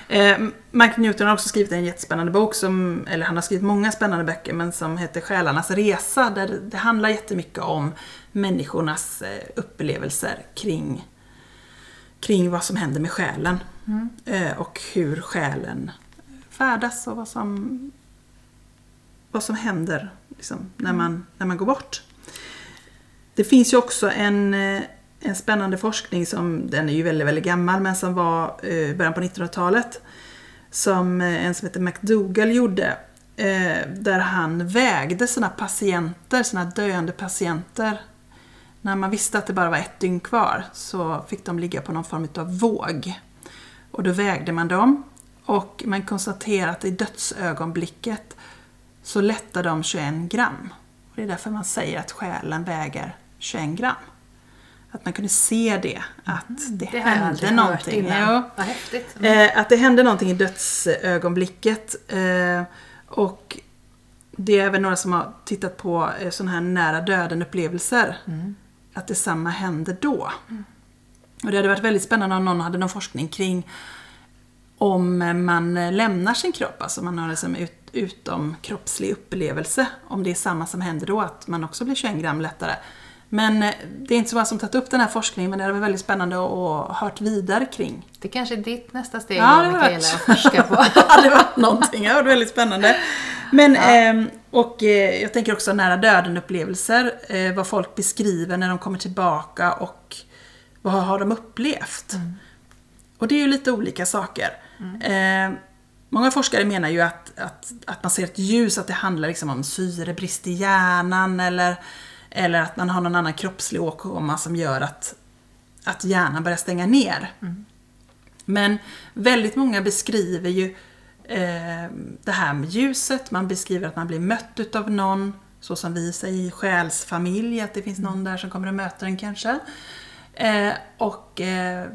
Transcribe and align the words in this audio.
Eh, 0.07 0.37
Mike 0.71 1.01
Newton 1.01 1.27
har 1.27 1.33
också 1.33 1.49
skrivit 1.49 1.71
en 1.71 1.85
jättespännande 1.85 2.31
bok, 2.31 2.55
som, 2.55 3.07
eller 3.07 3.25
han 3.25 3.35
har 3.35 3.41
skrivit 3.41 3.65
många 3.65 3.91
spännande 3.91 4.25
böcker, 4.25 4.53
men 4.53 4.71
som 4.71 4.97
heter 4.97 5.21
Själarnas 5.21 5.71
resa. 5.71 6.29
Där 6.29 6.59
det, 6.61 6.77
handlar 6.77 7.09
jättemycket 7.09 7.63
om 7.63 7.91
människornas 8.31 9.21
eh, 9.21 9.43
upplevelser 9.55 10.45
kring, 10.55 11.07
kring 12.19 12.51
vad 12.51 12.63
som 12.63 12.75
händer 12.75 12.99
med 12.99 13.11
själen. 13.11 13.57
Mm. 13.87 14.09
Eh, 14.25 14.57
och 14.57 14.81
hur 14.93 15.21
själen 15.21 15.91
färdas 16.49 17.07
och 17.07 17.15
vad 17.15 17.27
som, 17.27 17.91
vad 19.31 19.43
som 19.43 19.55
händer 19.55 20.09
liksom, 20.29 20.71
när, 20.77 20.93
man, 20.93 21.25
när 21.37 21.47
man 21.47 21.57
går 21.57 21.65
bort. 21.65 22.01
Det 23.35 23.43
finns 23.43 23.73
ju 23.73 23.77
också 23.77 24.11
en, 24.11 24.53
eh, 24.53 24.81
en 25.25 25.35
spännande 25.35 25.77
forskning 25.77 26.25
som, 26.25 26.69
den 26.69 26.89
är 26.89 26.93
ju 26.93 27.03
väldigt, 27.03 27.27
väldigt 27.27 27.43
gammal, 27.43 27.81
men 27.81 27.95
som 27.95 28.13
var 28.13 28.65
i 28.65 28.93
början 28.93 29.13
på 29.13 29.21
1900-talet. 29.21 30.01
Som 30.71 31.21
eh, 31.21 31.45
en 31.45 31.55
som 31.55 31.67
heter 31.67 31.79
McDougall 31.79 32.51
gjorde. 32.51 32.97
Eh, 33.35 33.87
där 33.95 34.19
han 34.19 34.67
vägde 34.67 35.27
sina 35.27 35.49
patienter, 35.49 36.43
sina 36.43 36.65
döende 36.65 37.11
patienter. 37.11 38.01
När 38.81 38.95
man 38.95 39.09
visste 39.09 39.37
att 39.37 39.47
det 39.47 39.53
bara 39.53 39.69
var 39.69 39.77
ett 39.77 39.99
dygn 39.99 40.19
kvar 40.19 40.63
så 40.73 41.25
fick 41.27 41.45
de 41.45 41.59
ligga 41.59 41.81
på 41.81 41.91
någon 41.91 42.03
form 42.03 42.27
av 42.37 42.59
våg. 42.59 43.13
Och 43.91 44.03
då 44.03 44.11
vägde 44.11 44.51
man 44.51 44.67
dem 44.67 45.03
och 45.45 45.83
man 45.85 46.01
konstaterade 46.05 46.71
att 46.71 46.85
i 46.85 46.91
dödsögonblicket 46.91 48.35
så 49.03 49.21
lättade 49.21 49.69
de 49.69 49.83
21 49.83 50.13
gram. 50.13 50.73
Och 51.09 51.15
det 51.15 51.23
är 51.23 51.27
därför 51.27 51.49
man 51.49 51.63
säger 51.63 51.99
att 51.99 52.11
själen 52.11 52.63
väger 52.63 53.15
21 53.37 53.69
gram. 53.69 53.95
Att 54.93 55.05
man 55.05 55.13
kunde 55.13 55.29
se 55.29 55.79
det, 55.81 56.03
att 56.23 56.45
det, 56.47 56.85
Det 56.91 56.97
jag 56.97 57.03
hände 57.03 57.51
någonting. 57.51 58.07
Ja. 58.07 58.49
Mm. 59.17 59.49
Eh, 59.49 59.57
att 59.57 59.69
det 59.69 59.75
hände 59.75 60.03
någonting 60.03 60.29
i 60.29 60.33
dödsögonblicket. 60.33 61.95
Eh, 62.11 62.63
och 63.07 63.59
det 64.31 64.59
är 64.59 64.65
även 64.65 64.81
några 64.81 64.95
som 64.95 65.13
har 65.13 65.33
tittat 65.45 65.77
på 65.77 66.09
eh, 66.21 66.29
sådana 66.29 66.51
här 66.51 66.61
nära 66.61 67.01
döden-upplevelser. 67.01 68.17
Mm. 68.25 68.55
Att 68.93 69.07
detsamma 69.07 69.49
hände 69.49 69.97
då. 70.01 70.31
Och 71.43 71.51
det 71.51 71.57
hade 71.57 71.67
varit 71.67 71.83
väldigt 71.83 72.03
spännande 72.03 72.35
om 72.35 72.45
någon 72.45 72.61
hade 72.61 72.77
någon 72.77 72.89
forskning 72.89 73.27
kring 73.27 73.69
om 74.77 75.17
man 75.45 75.95
lämnar 75.95 76.33
sin 76.33 76.51
kropp, 76.51 76.81
alltså 76.81 77.03
man 77.03 77.19
har 77.19 77.29
liksom 77.29 77.55
ut, 77.55 77.89
utom 77.91 78.55
kroppslig 78.61 79.11
upplevelse. 79.11 79.87
Om 80.07 80.23
det 80.23 80.31
är 80.31 80.35
samma 80.35 80.65
som 80.65 80.81
händer 80.81 81.07
då, 81.07 81.21
att 81.21 81.47
man 81.47 81.63
också 81.63 81.85
blir 81.85 81.95
21 81.95 82.15
gram 82.15 82.41
lättare. 82.41 82.73
Men 83.33 83.63
eh, 83.63 83.73
det 83.99 84.13
är 84.13 84.17
inte 84.17 84.29
så 84.29 84.35
många 84.35 84.45
som 84.45 84.59
tagit 84.59 84.75
upp 84.75 84.89
den 84.89 84.99
här 84.99 85.07
forskningen, 85.07 85.49
men 85.49 85.59
det 85.59 85.63
hade 85.63 85.73
varit 85.73 85.83
väldigt 85.83 86.01
spännande 86.01 86.35
att 86.35 86.97
hört 86.97 87.21
vidare 87.21 87.65
kring. 87.65 88.07
Det 88.19 88.27
kanske 88.27 88.55
är 88.55 88.57
ditt 88.57 88.93
nästa 88.93 89.19
steg 89.19 89.37
Ja, 89.37 89.61
det 89.61 89.71
Mikaela, 89.71 89.97
att 89.97 90.21
forska 90.21 90.63
på. 90.63 90.75
Ja, 90.95 91.21
det 91.21 91.29
var 91.29 91.45
någonting. 91.55 92.03
Det 92.03 92.13
var 92.13 92.23
väldigt 92.23 92.49
spännande. 92.49 92.95
Men, 93.51 93.75
ehm, 93.75 94.29
och 94.51 94.83
eh, 94.83 95.21
jag 95.21 95.33
tänker 95.33 95.53
också 95.53 95.73
nära 95.73 95.97
döden-upplevelser. 95.97 97.13
Eh, 97.27 97.53
vad 97.53 97.67
folk 97.67 97.95
beskriver 97.95 98.57
när 98.57 98.69
de 98.69 98.77
kommer 98.77 98.99
tillbaka 98.99 99.73
och 99.73 100.15
vad 100.81 100.93
har 100.93 101.19
de 101.19 101.31
upplevt? 101.31 102.13
Och 103.17 103.27
det 103.27 103.35
är 103.35 103.39
ju 103.39 103.47
lite 103.47 103.71
olika 103.71 104.05
saker. 104.05 104.49
Eh, 105.03 105.57
många 106.09 106.31
forskare 106.31 106.65
menar 106.65 106.89
ju 106.89 107.01
att, 107.01 107.39
att, 107.39 107.71
att 107.85 108.03
man 108.03 108.09
ser 108.09 108.23
ett 108.23 108.39
ljus, 108.39 108.77
att 108.77 108.87
det 108.87 108.93
handlar 108.93 109.27
liksom 109.27 109.49
om 109.49 109.63
syrebrist 109.63 110.47
i 110.47 110.51
hjärnan 110.51 111.39
eller, 111.39 111.75
eller 112.35 112.61
att 112.61 112.77
man 112.77 112.89
har 112.89 113.01
någon 113.01 113.15
annan 113.15 113.33
kroppslig 113.33 113.81
åkomma 113.81 114.37
som 114.37 114.55
gör 114.55 114.81
att, 114.81 115.15
att 115.83 116.03
hjärnan 116.03 116.43
börjar 116.43 116.57
stänga 116.57 116.85
ner. 116.85 117.31
Men 118.45 118.77
väldigt 119.13 119.55
många 119.55 119.81
beskriver 119.81 120.49
ju 120.49 120.75
eh, 121.23 121.91
det 122.23 122.31
här 122.31 122.53
med 122.53 122.69
ljuset, 122.69 123.31
man 123.31 123.47
beskriver 123.47 123.87
att 123.87 123.95
man 123.95 124.07
blir 124.07 124.19
mött 124.19 124.59
utav 124.59 124.91
någon, 124.91 125.33
så 125.59 125.75
som 125.75 125.93
vi 125.93 126.13
säger 126.13 126.47
i 126.47 126.51
själsfamilj, 126.51 127.61
att 127.61 127.73
det 127.73 127.81
finns 127.81 127.99
någon 127.99 128.23
där 128.23 128.37
som 128.37 128.49
kommer 128.49 128.67
och 128.67 128.73
möter 128.73 129.05
en 129.05 129.17
kanske. 129.17 129.59
Eh, 130.33 130.73
och 130.97 131.41
eh, 131.41 131.87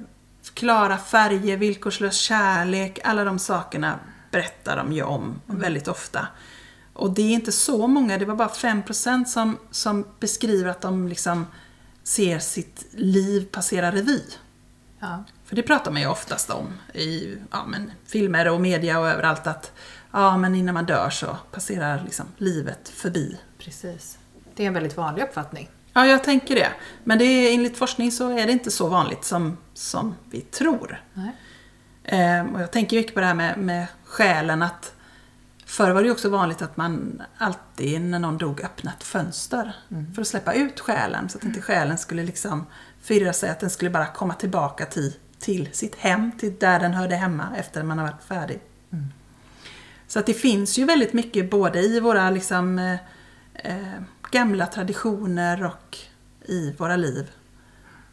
klara 0.55 0.99
färger, 0.99 1.57
villkorslös 1.57 2.17
kärlek, 2.17 2.99
alla 3.05 3.25
de 3.25 3.39
sakerna 3.39 3.99
berättar 4.31 4.77
de 4.77 4.93
ju 4.93 5.03
om 5.03 5.41
väldigt 5.47 5.89
ofta. 5.89 6.27
Och 6.99 7.11
det 7.11 7.23
är 7.23 7.35
inte 7.35 7.53
så 7.53 7.87
många, 7.87 8.19
det 8.19 8.25
var 8.25 8.35
bara 8.35 8.49
5% 8.49 9.25
som, 9.25 9.59
som 9.71 10.07
beskriver 10.21 10.71
att 10.71 10.81
de 10.81 11.09
liksom 11.09 11.47
ser 12.03 12.39
sitt 12.39 12.87
liv 12.91 13.49
passera 13.53 13.91
revy. 13.91 14.23
Ja. 15.01 15.25
För 15.45 15.57
det 15.57 15.63
pratar 15.63 15.91
man 15.91 16.03
ju 16.03 16.09
oftast 16.09 16.51
om 16.51 16.67
i 16.95 17.37
ja, 17.51 17.65
men, 17.67 17.93
filmer 18.07 18.49
och 18.49 18.61
media 18.61 18.99
och 18.99 19.09
överallt 19.09 19.47
att 19.47 19.73
ja, 20.13 20.37
men 20.37 20.55
innan 20.55 20.75
man 20.75 20.87
dör 20.87 21.11
så 21.11 21.37
passerar 21.51 22.03
liksom 22.05 22.27
livet 22.37 22.89
förbi. 22.89 23.39
Precis. 23.59 24.19
Det 24.55 24.63
är 24.63 24.67
en 24.67 24.75
väldigt 24.75 24.97
vanlig 24.97 25.23
uppfattning. 25.23 25.69
Ja, 25.93 26.07
jag 26.07 26.25
tänker 26.25 26.55
det. 26.55 26.71
Men 27.05 27.19
det 27.19 27.25
är, 27.25 27.55
enligt 27.55 27.77
forskning 27.77 28.13
så 28.13 28.39
är 28.39 28.47
det 28.47 28.53
inte 28.53 28.71
så 28.71 28.89
vanligt 28.89 29.25
som, 29.25 29.57
som 29.75 30.15
vi 30.31 30.41
tror. 30.41 31.03
Nej. 31.15 31.33
Ehm, 32.05 32.55
och 32.55 32.61
jag 32.61 32.73
tänker 32.73 32.97
mycket 32.97 33.15
på 33.15 33.21
det 33.21 33.27
här 33.27 33.35
med, 33.35 33.59
med 33.59 33.87
själen 34.05 34.63
att 34.63 34.93
Förr 35.69 35.91
var 35.91 36.01
det 36.03 36.07
ju 36.07 36.13
också 36.13 36.29
vanligt 36.29 36.63
att 36.63 36.77
man 36.77 37.23
alltid 37.39 38.01
när 38.01 38.19
någon 38.19 38.39
dog 38.39 38.61
öppnade 38.61 38.97
ett 38.97 39.05
fönster 39.05 39.77
för 40.15 40.23
att 40.23 40.29
släppa 40.29 40.55
ut 40.55 40.81
själen 40.81 41.29
så 41.29 41.39
att 41.39 41.45
inte 41.45 41.61
själen 41.61 41.99
skulle 41.99 42.23
liksom 42.23 42.67
firra 43.01 43.33
sig, 43.33 43.51
att 43.51 43.61
den 43.61 43.71
skulle 43.71 43.91
bara 43.91 44.07
komma 44.07 44.35
tillbaka 44.35 44.87
till, 44.87 45.15
till 45.39 45.69
sitt 45.73 45.95
hem, 45.95 46.33
till 46.39 46.59
där 46.59 46.81
den 46.81 46.95
hörde 46.95 47.17
hemma 47.17 47.49
efter 47.57 47.83
man 47.83 47.99
har 47.99 48.07
varit 48.07 48.23
färdig. 48.23 48.61
Så 50.07 50.19
att 50.19 50.27
det 50.27 50.35
finns 50.35 50.79
ju 50.79 50.85
väldigt 50.85 51.13
mycket 51.13 51.51
både 51.51 51.81
i 51.81 52.01
våra 52.01 52.31
liksom, 52.31 52.79
eh, 52.79 52.99
eh, 53.55 54.03
gamla 54.31 54.67
traditioner 54.67 55.65
och 55.65 55.99
i 56.45 56.75
våra 56.79 56.97
liv 56.97 57.31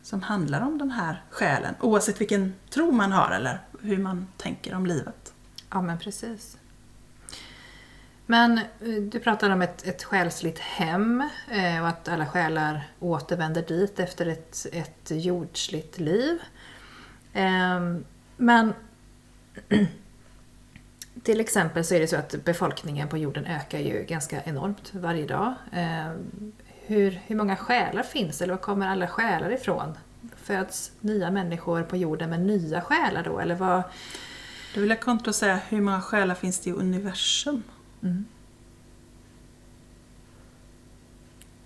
som 0.04 0.22
handlar 0.22 0.62
om 0.62 0.78
den 0.78 0.91
här 0.91 1.24
själen, 1.30 1.76
oavsett 1.80 2.22
vilken 2.22 2.54
tro 2.70 2.91
man 2.91 3.12
har 3.12 3.32
eller 3.32 3.62
hur 3.82 3.98
man 3.98 4.28
tänker 4.38 4.76
om 4.76 4.86
livet. 4.86 5.34
Ja, 5.70 5.82
men 5.82 5.99
precis. 5.99 6.58
Men 8.26 8.57
eh, 8.57 9.01
du 9.01 9.19
pratade 9.19 9.53
om 9.53 9.61
ett, 9.61 9.88
ett 9.88 10.03
själsligt 10.03 10.59
hem 10.59 11.30
eh, 11.51 11.82
och 11.82 11.88
att 11.88 12.07
alla 12.07 12.26
själar 12.26 12.88
återvänder 12.99 13.61
dit 13.61 13.99
efter 13.99 14.26
ett, 14.26 14.65
ett 14.71 15.11
jordsligt 15.11 15.99
liv. 15.99 16.39
Ehm, 17.34 18.05
men 18.38 18.73
till 21.23 21.39
exempel 21.39 21.86
så 21.86 21.95
är 21.95 21.99
det 21.99 22.07
så 22.07 22.15
att 22.15 22.36
befolkningen 22.43 23.07
på 23.07 23.17
jorden 23.17 23.45
ökar 23.45 23.80
ju 23.80 24.03
ganska 24.03 24.43
enormt 24.43 24.93
varje 24.93 25.26
dag. 25.26 25.53
Ehm, 25.71 26.51
hur, 26.88 27.21
hur 27.26 27.36
många 27.36 27.55
själar 27.55 28.03
finns 28.03 28.38
det, 28.38 28.43
eller 28.43 28.53
var 28.53 28.61
kommer 28.61 28.88
alla 28.88 29.07
själar 29.07 29.51
ifrån? 29.53 29.97
Föds 30.36 30.91
nya 30.99 31.32
människor 31.32 31.84
på 31.84 31.97
jorden 31.97 32.30
med 32.30 32.39
nya 32.39 32.82
själar 32.82 33.23
då, 33.23 33.39
eller 33.39 33.55
vad? 33.55 33.84
Då 34.73 34.82
vill 34.82 34.89
jag 34.89 35.01
kontra 35.01 35.30
och 35.30 35.36
säga, 35.36 35.59
hur 35.69 35.82
många 35.82 36.01
själar 36.01 36.36
finns 36.36 36.59
det 36.59 36.69
i 36.69 36.73
universum? 36.73 37.63
Mm. 38.06 38.26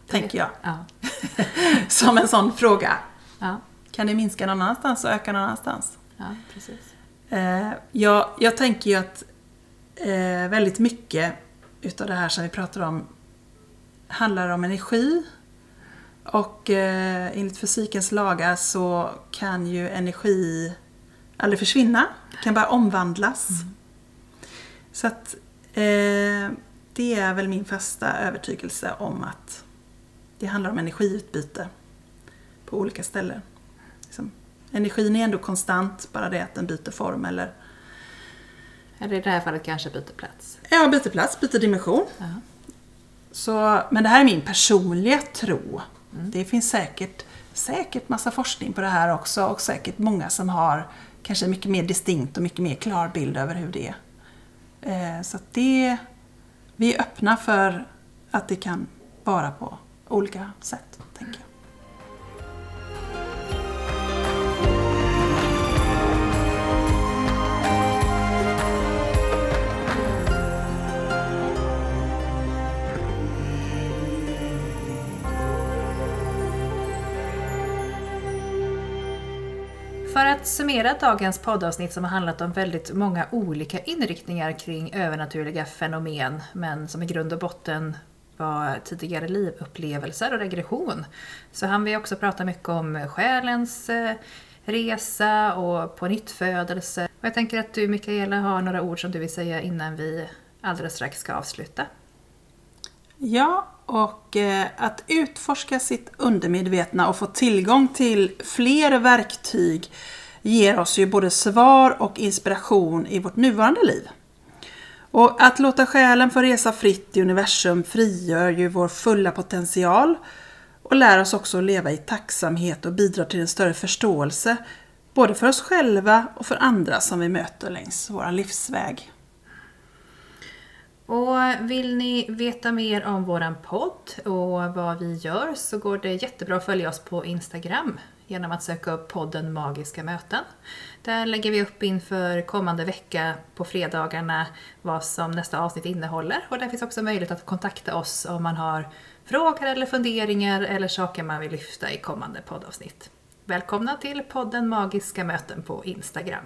Tänker 0.07 0.37
jag. 0.37 0.49
Ja. 0.61 0.85
Som 1.87 2.17
en 2.17 2.27
sån 2.27 2.53
fråga. 2.53 2.97
Ja, 3.39 3.61
Kan 3.91 4.07
det 4.07 4.15
minska 4.15 4.45
någon 4.45 4.61
annanstans 4.61 5.03
och 5.03 5.11
öka 5.11 5.31
någon 5.31 5.41
annanstans? 5.41 5.97
ja 6.17 6.25
precis. 6.53 6.93
Eh, 7.29 7.71
jag, 7.91 8.29
jag 8.39 8.57
tänker 8.57 8.89
ju 8.89 8.95
att 8.95 9.23
eh, 9.95 10.49
väldigt 10.49 10.79
mycket 10.79 11.33
utav 11.81 12.07
det 12.07 12.13
här 12.13 12.29
som 12.29 12.43
vi 12.43 12.49
pratar 12.49 12.81
om 12.81 13.07
handlar 14.07 14.49
om 14.49 14.63
energi 14.63 15.23
Och 16.23 16.69
eh, 16.69 17.37
enligt 17.37 17.57
fysikens 17.57 18.11
lagar 18.11 18.55
så 18.55 19.09
kan 19.31 19.67
ju 19.67 19.89
energi 19.89 20.73
aldrig 21.37 21.59
försvinna, 21.59 22.07
kan 22.43 22.53
bara 22.53 22.67
omvandlas. 22.69 23.49
Mm. 23.49 23.75
Så 24.91 25.07
att 25.07 25.35
eh, 25.73 26.51
det 26.93 27.13
är 27.13 27.33
väl 27.33 27.47
min 27.47 27.65
fasta 27.65 28.17
övertygelse 28.17 28.93
om 28.99 29.23
att 29.23 29.63
det 30.39 30.45
handlar 30.45 30.71
om 30.71 30.77
energiutbyte 30.77 31.67
på 32.65 32.77
olika 32.77 33.03
ställen. 33.03 33.41
Liksom, 34.01 34.31
energin 34.71 35.15
är 35.15 35.23
ändå 35.23 35.37
konstant, 35.37 36.09
bara 36.13 36.29
det 36.29 36.41
att 36.41 36.55
den 36.55 36.65
byter 36.65 36.91
form 36.91 37.25
eller 37.25 37.53
eller 39.01 39.15
i 39.15 39.21
det 39.21 39.29
här 39.29 39.41
fallet 39.41 39.63
kanske 39.63 39.89
byter 39.89 40.13
plats? 40.17 40.57
Ja, 40.69 40.87
byter 40.87 41.09
plats, 41.09 41.39
byter 41.39 41.59
dimension. 41.59 42.05
-huh. 42.17 42.35
Så, 43.31 43.81
men 43.91 44.03
det 44.03 44.09
här 44.09 44.19
är 44.21 44.25
min 44.25 44.41
personliga 44.41 45.21
tro. 45.33 45.81
Mm. 46.13 46.31
Det 46.31 46.45
finns 46.45 46.69
säkert, 46.69 47.25
säkert 47.53 48.09
massa 48.09 48.31
forskning 48.31 48.73
på 48.73 48.81
det 48.81 48.87
här 48.87 49.13
också 49.13 49.45
och 49.45 49.61
säkert 49.61 49.97
många 49.97 50.29
som 50.29 50.49
har 50.49 50.87
kanske 51.23 51.47
mycket 51.47 51.71
mer 51.71 51.83
distinkt 51.83 52.37
och 52.37 52.43
mycket 52.43 52.59
mer 52.59 52.75
klar 52.75 53.11
bild 53.13 53.37
över 53.37 53.55
hur 53.55 53.71
det 53.71 53.87
är. 53.87 53.95
Eh, 54.81 55.21
så 55.21 55.37
att 55.37 55.53
det, 55.53 55.97
vi 56.75 56.93
är 56.95 57.01
öppna 57.01 57.37
för 57.37 57.87
att 58.31 58.47
det 58.47 58.55
kan 58.55 58.87
vara 59.23 59.51
på 59.51 59.77
olika 60.07 60.51
sätt, 60.59 60.99
tänker 61.17 61.39
jag. 61.39 61.48
För 80.19 80.25
att 80.25 80.47
summera 80.47 80.93
dagens 80.93 81.39
poddavsnitt 81.39 81.93
som 81.93 82.03
har 82.03 82.11
handlat 82.11 82.41
om 82.41 82.51
väldigt 82.51 82.93
många 82.93 83.27
olika 83.31 83.79
inriktningar 83.79 84.59
kring 84.59 84.93
övernaturliga 84.93 85.65
fenomen, 85.65 86.41
men 86.53 86.87
som 86.87 87.03
i 87.03 87.05
grund 87.05 87.33
och 87.33 87.39
botten 87.39 87.97
var 88.37 88.79
tidigare 88.83 89.27
livupplevelser 89.27 90.33
och 90.33 90.39
regression, 90.39 91.05
så 91.51 91.67
hann 91.67 91.83
vi 91.83 91.97
också 91.97 92.15
prata 92.15 92.45
mycket 92.45 92.69
om 92.69 93.07
själens 93.09 93.89
eh, 93.89 94.15
resa 94.65 95.55
och 95.55 95.95
på 95.95 96.07
nyttfödelse. 96.07 97.07
Och 97.19 97.25
jag 97.25 97.33
tänker 97.33 97.59
att 97.59 97.73
du 97.73 97.87
Mikaela 97.87 98.39
har 98.39 98.61
några 98.61 98.81
ord 98.81 99.01
som 99.01 99.11
du 99.11 99.19
vill 99.19 99.33
säga 99.33 99.61
innan 99.61 99.95
vi 99.95 100.29
alldeles 100.61 100.95
strax 100.95 101.19
ska 101.19 101.33
avsluta. 101.33 101.85
Ja, 103.17 103.67
och 103.89 104.35
eh, 104.35 104.67
att 104.77 105.03
utforska 105.07 105.79
sitt 105.79 106.11
undermedvetna 106.17 107.09
och 107.09 107.15
få 107.15 107.25
tillgång 107.25 107.87
till 107.87 108.31
fler 108.43 108.99
verktyg 108.99 109.91
ger 110.41 110.79
oss 110.79 110.99
ju 110.99 111.05
både 111.05 111.29
svar 111.29 112.01
och 112.01 112.19
inspiration 112.19 113.07
i 113.07 113.19
vårt 113.19 113.35
nuvarande 113.35 113.83
liv. 113.83 114.09
Och 115.11 115.41
att 115.43 115.59
låta 115.59 115.85
själen 115.85 116.29
få 116.29 116.41
resa 116.41 116.71
fritt 116.71 117.17
i 117.17 117.21
universum 117.21 117.83
frigör 117.83 118.49
ju 118.49 118.67
vår 118.67 118.87
fulla 118.87 119.31
potential 119.31 120.17
och 120.83 120.95
lär 120.95 121.19
oss 121.19 121.33
också 121.33 121.57
att 121.57 121.63
leva 121.63 121.91
i 121.91 121.97
tacksamhet 121.97 122.85
och 122.85 122.93
bidrar 122.93 123.25
till 123.25 123.39
en 123.39 123.47
större 123.47 123.73
förståelse 123.73 124.57
både 125.13 125.35
för 125.35 125.47
oss 125.47 125.61
själva 125.61 126.27
och 126.35 126.45
för 126.45 126.55
andra 126.55 127.01
som 127.01 127.19
vi 127.19 127.29
möter 127.29 127.69
längs 127.69 128.09
vår 128.09 128.31
livsväg. 128.31 129.11
Och 131.09 131.69
vill 131.69 131.95
ni 131.95 132.25
veta 132.29 132.71
mer 132.71 133.05
om 133.05 133.23
våran 133.23 133.55
podd 133.63 134.11
och 134.25 134.75
vad 134.75 134.99
vi 134.99 135.13
gör 135.13 135.53
så 135.55 135.77
går 135.77 135.97
det 135.97 136.13
jättebra 136.13 136.55
att 136.55 136.65
följa 136.65 136.89
oss 136.89 136.99
på 136.99 137.25
Instagram 137.25 137.99
genom 138.27 138.51
att 138.51 138.63
söka 138.63 138.91
upp 138.91 139.07
podden 139.07 139.53
Magiska 139.53 140.03
möten. 140.03 140.43
Där 141.01 141.25
lägger 141.25 141.51
vi 141.51 141.61
upp 141.61 141.83
inför 141.83 142.41
kommande 142.41 142.85
vecka 142.85 143.33
på 143.55 143.65
fredagarna 143.65 144.45
vad 144.81 145.03
som 145.03 145.31
nästa 145.31 145.59
avsnitt 145.59 145.85
innehåller 145.85 146.47
och 146.49 146.59
där 146.59 146.69
finns 146.69 146.81
också 146.81 147.01
möjlighet 147.01 147.31
att 147.31 147.45
kontakta 147.45 147.95
oss 147.95 148.25
om 148.25 148.43
man 148.43 148.55
har 148.55 148.89
frågor 149.25 149.65
eller 149.65 149.85
funderingar 149.85 150.61
eller 150.61 150.87
saker 150.87 151.23
man 151.23 151.39
vill 151.39 151.51
lyfta 151.51 151.91
i 151.91 151.97
kommande 151.97 152.41
poddavsnitt. 152.41 153.09
Välkomna 153.45 153.97
till 153.97 154.23
podden 154.23 154.67
Magiska 154.67 155.23
möten 155.23 155.63
på 155.63 155.85
Instagram. 155.85 156.45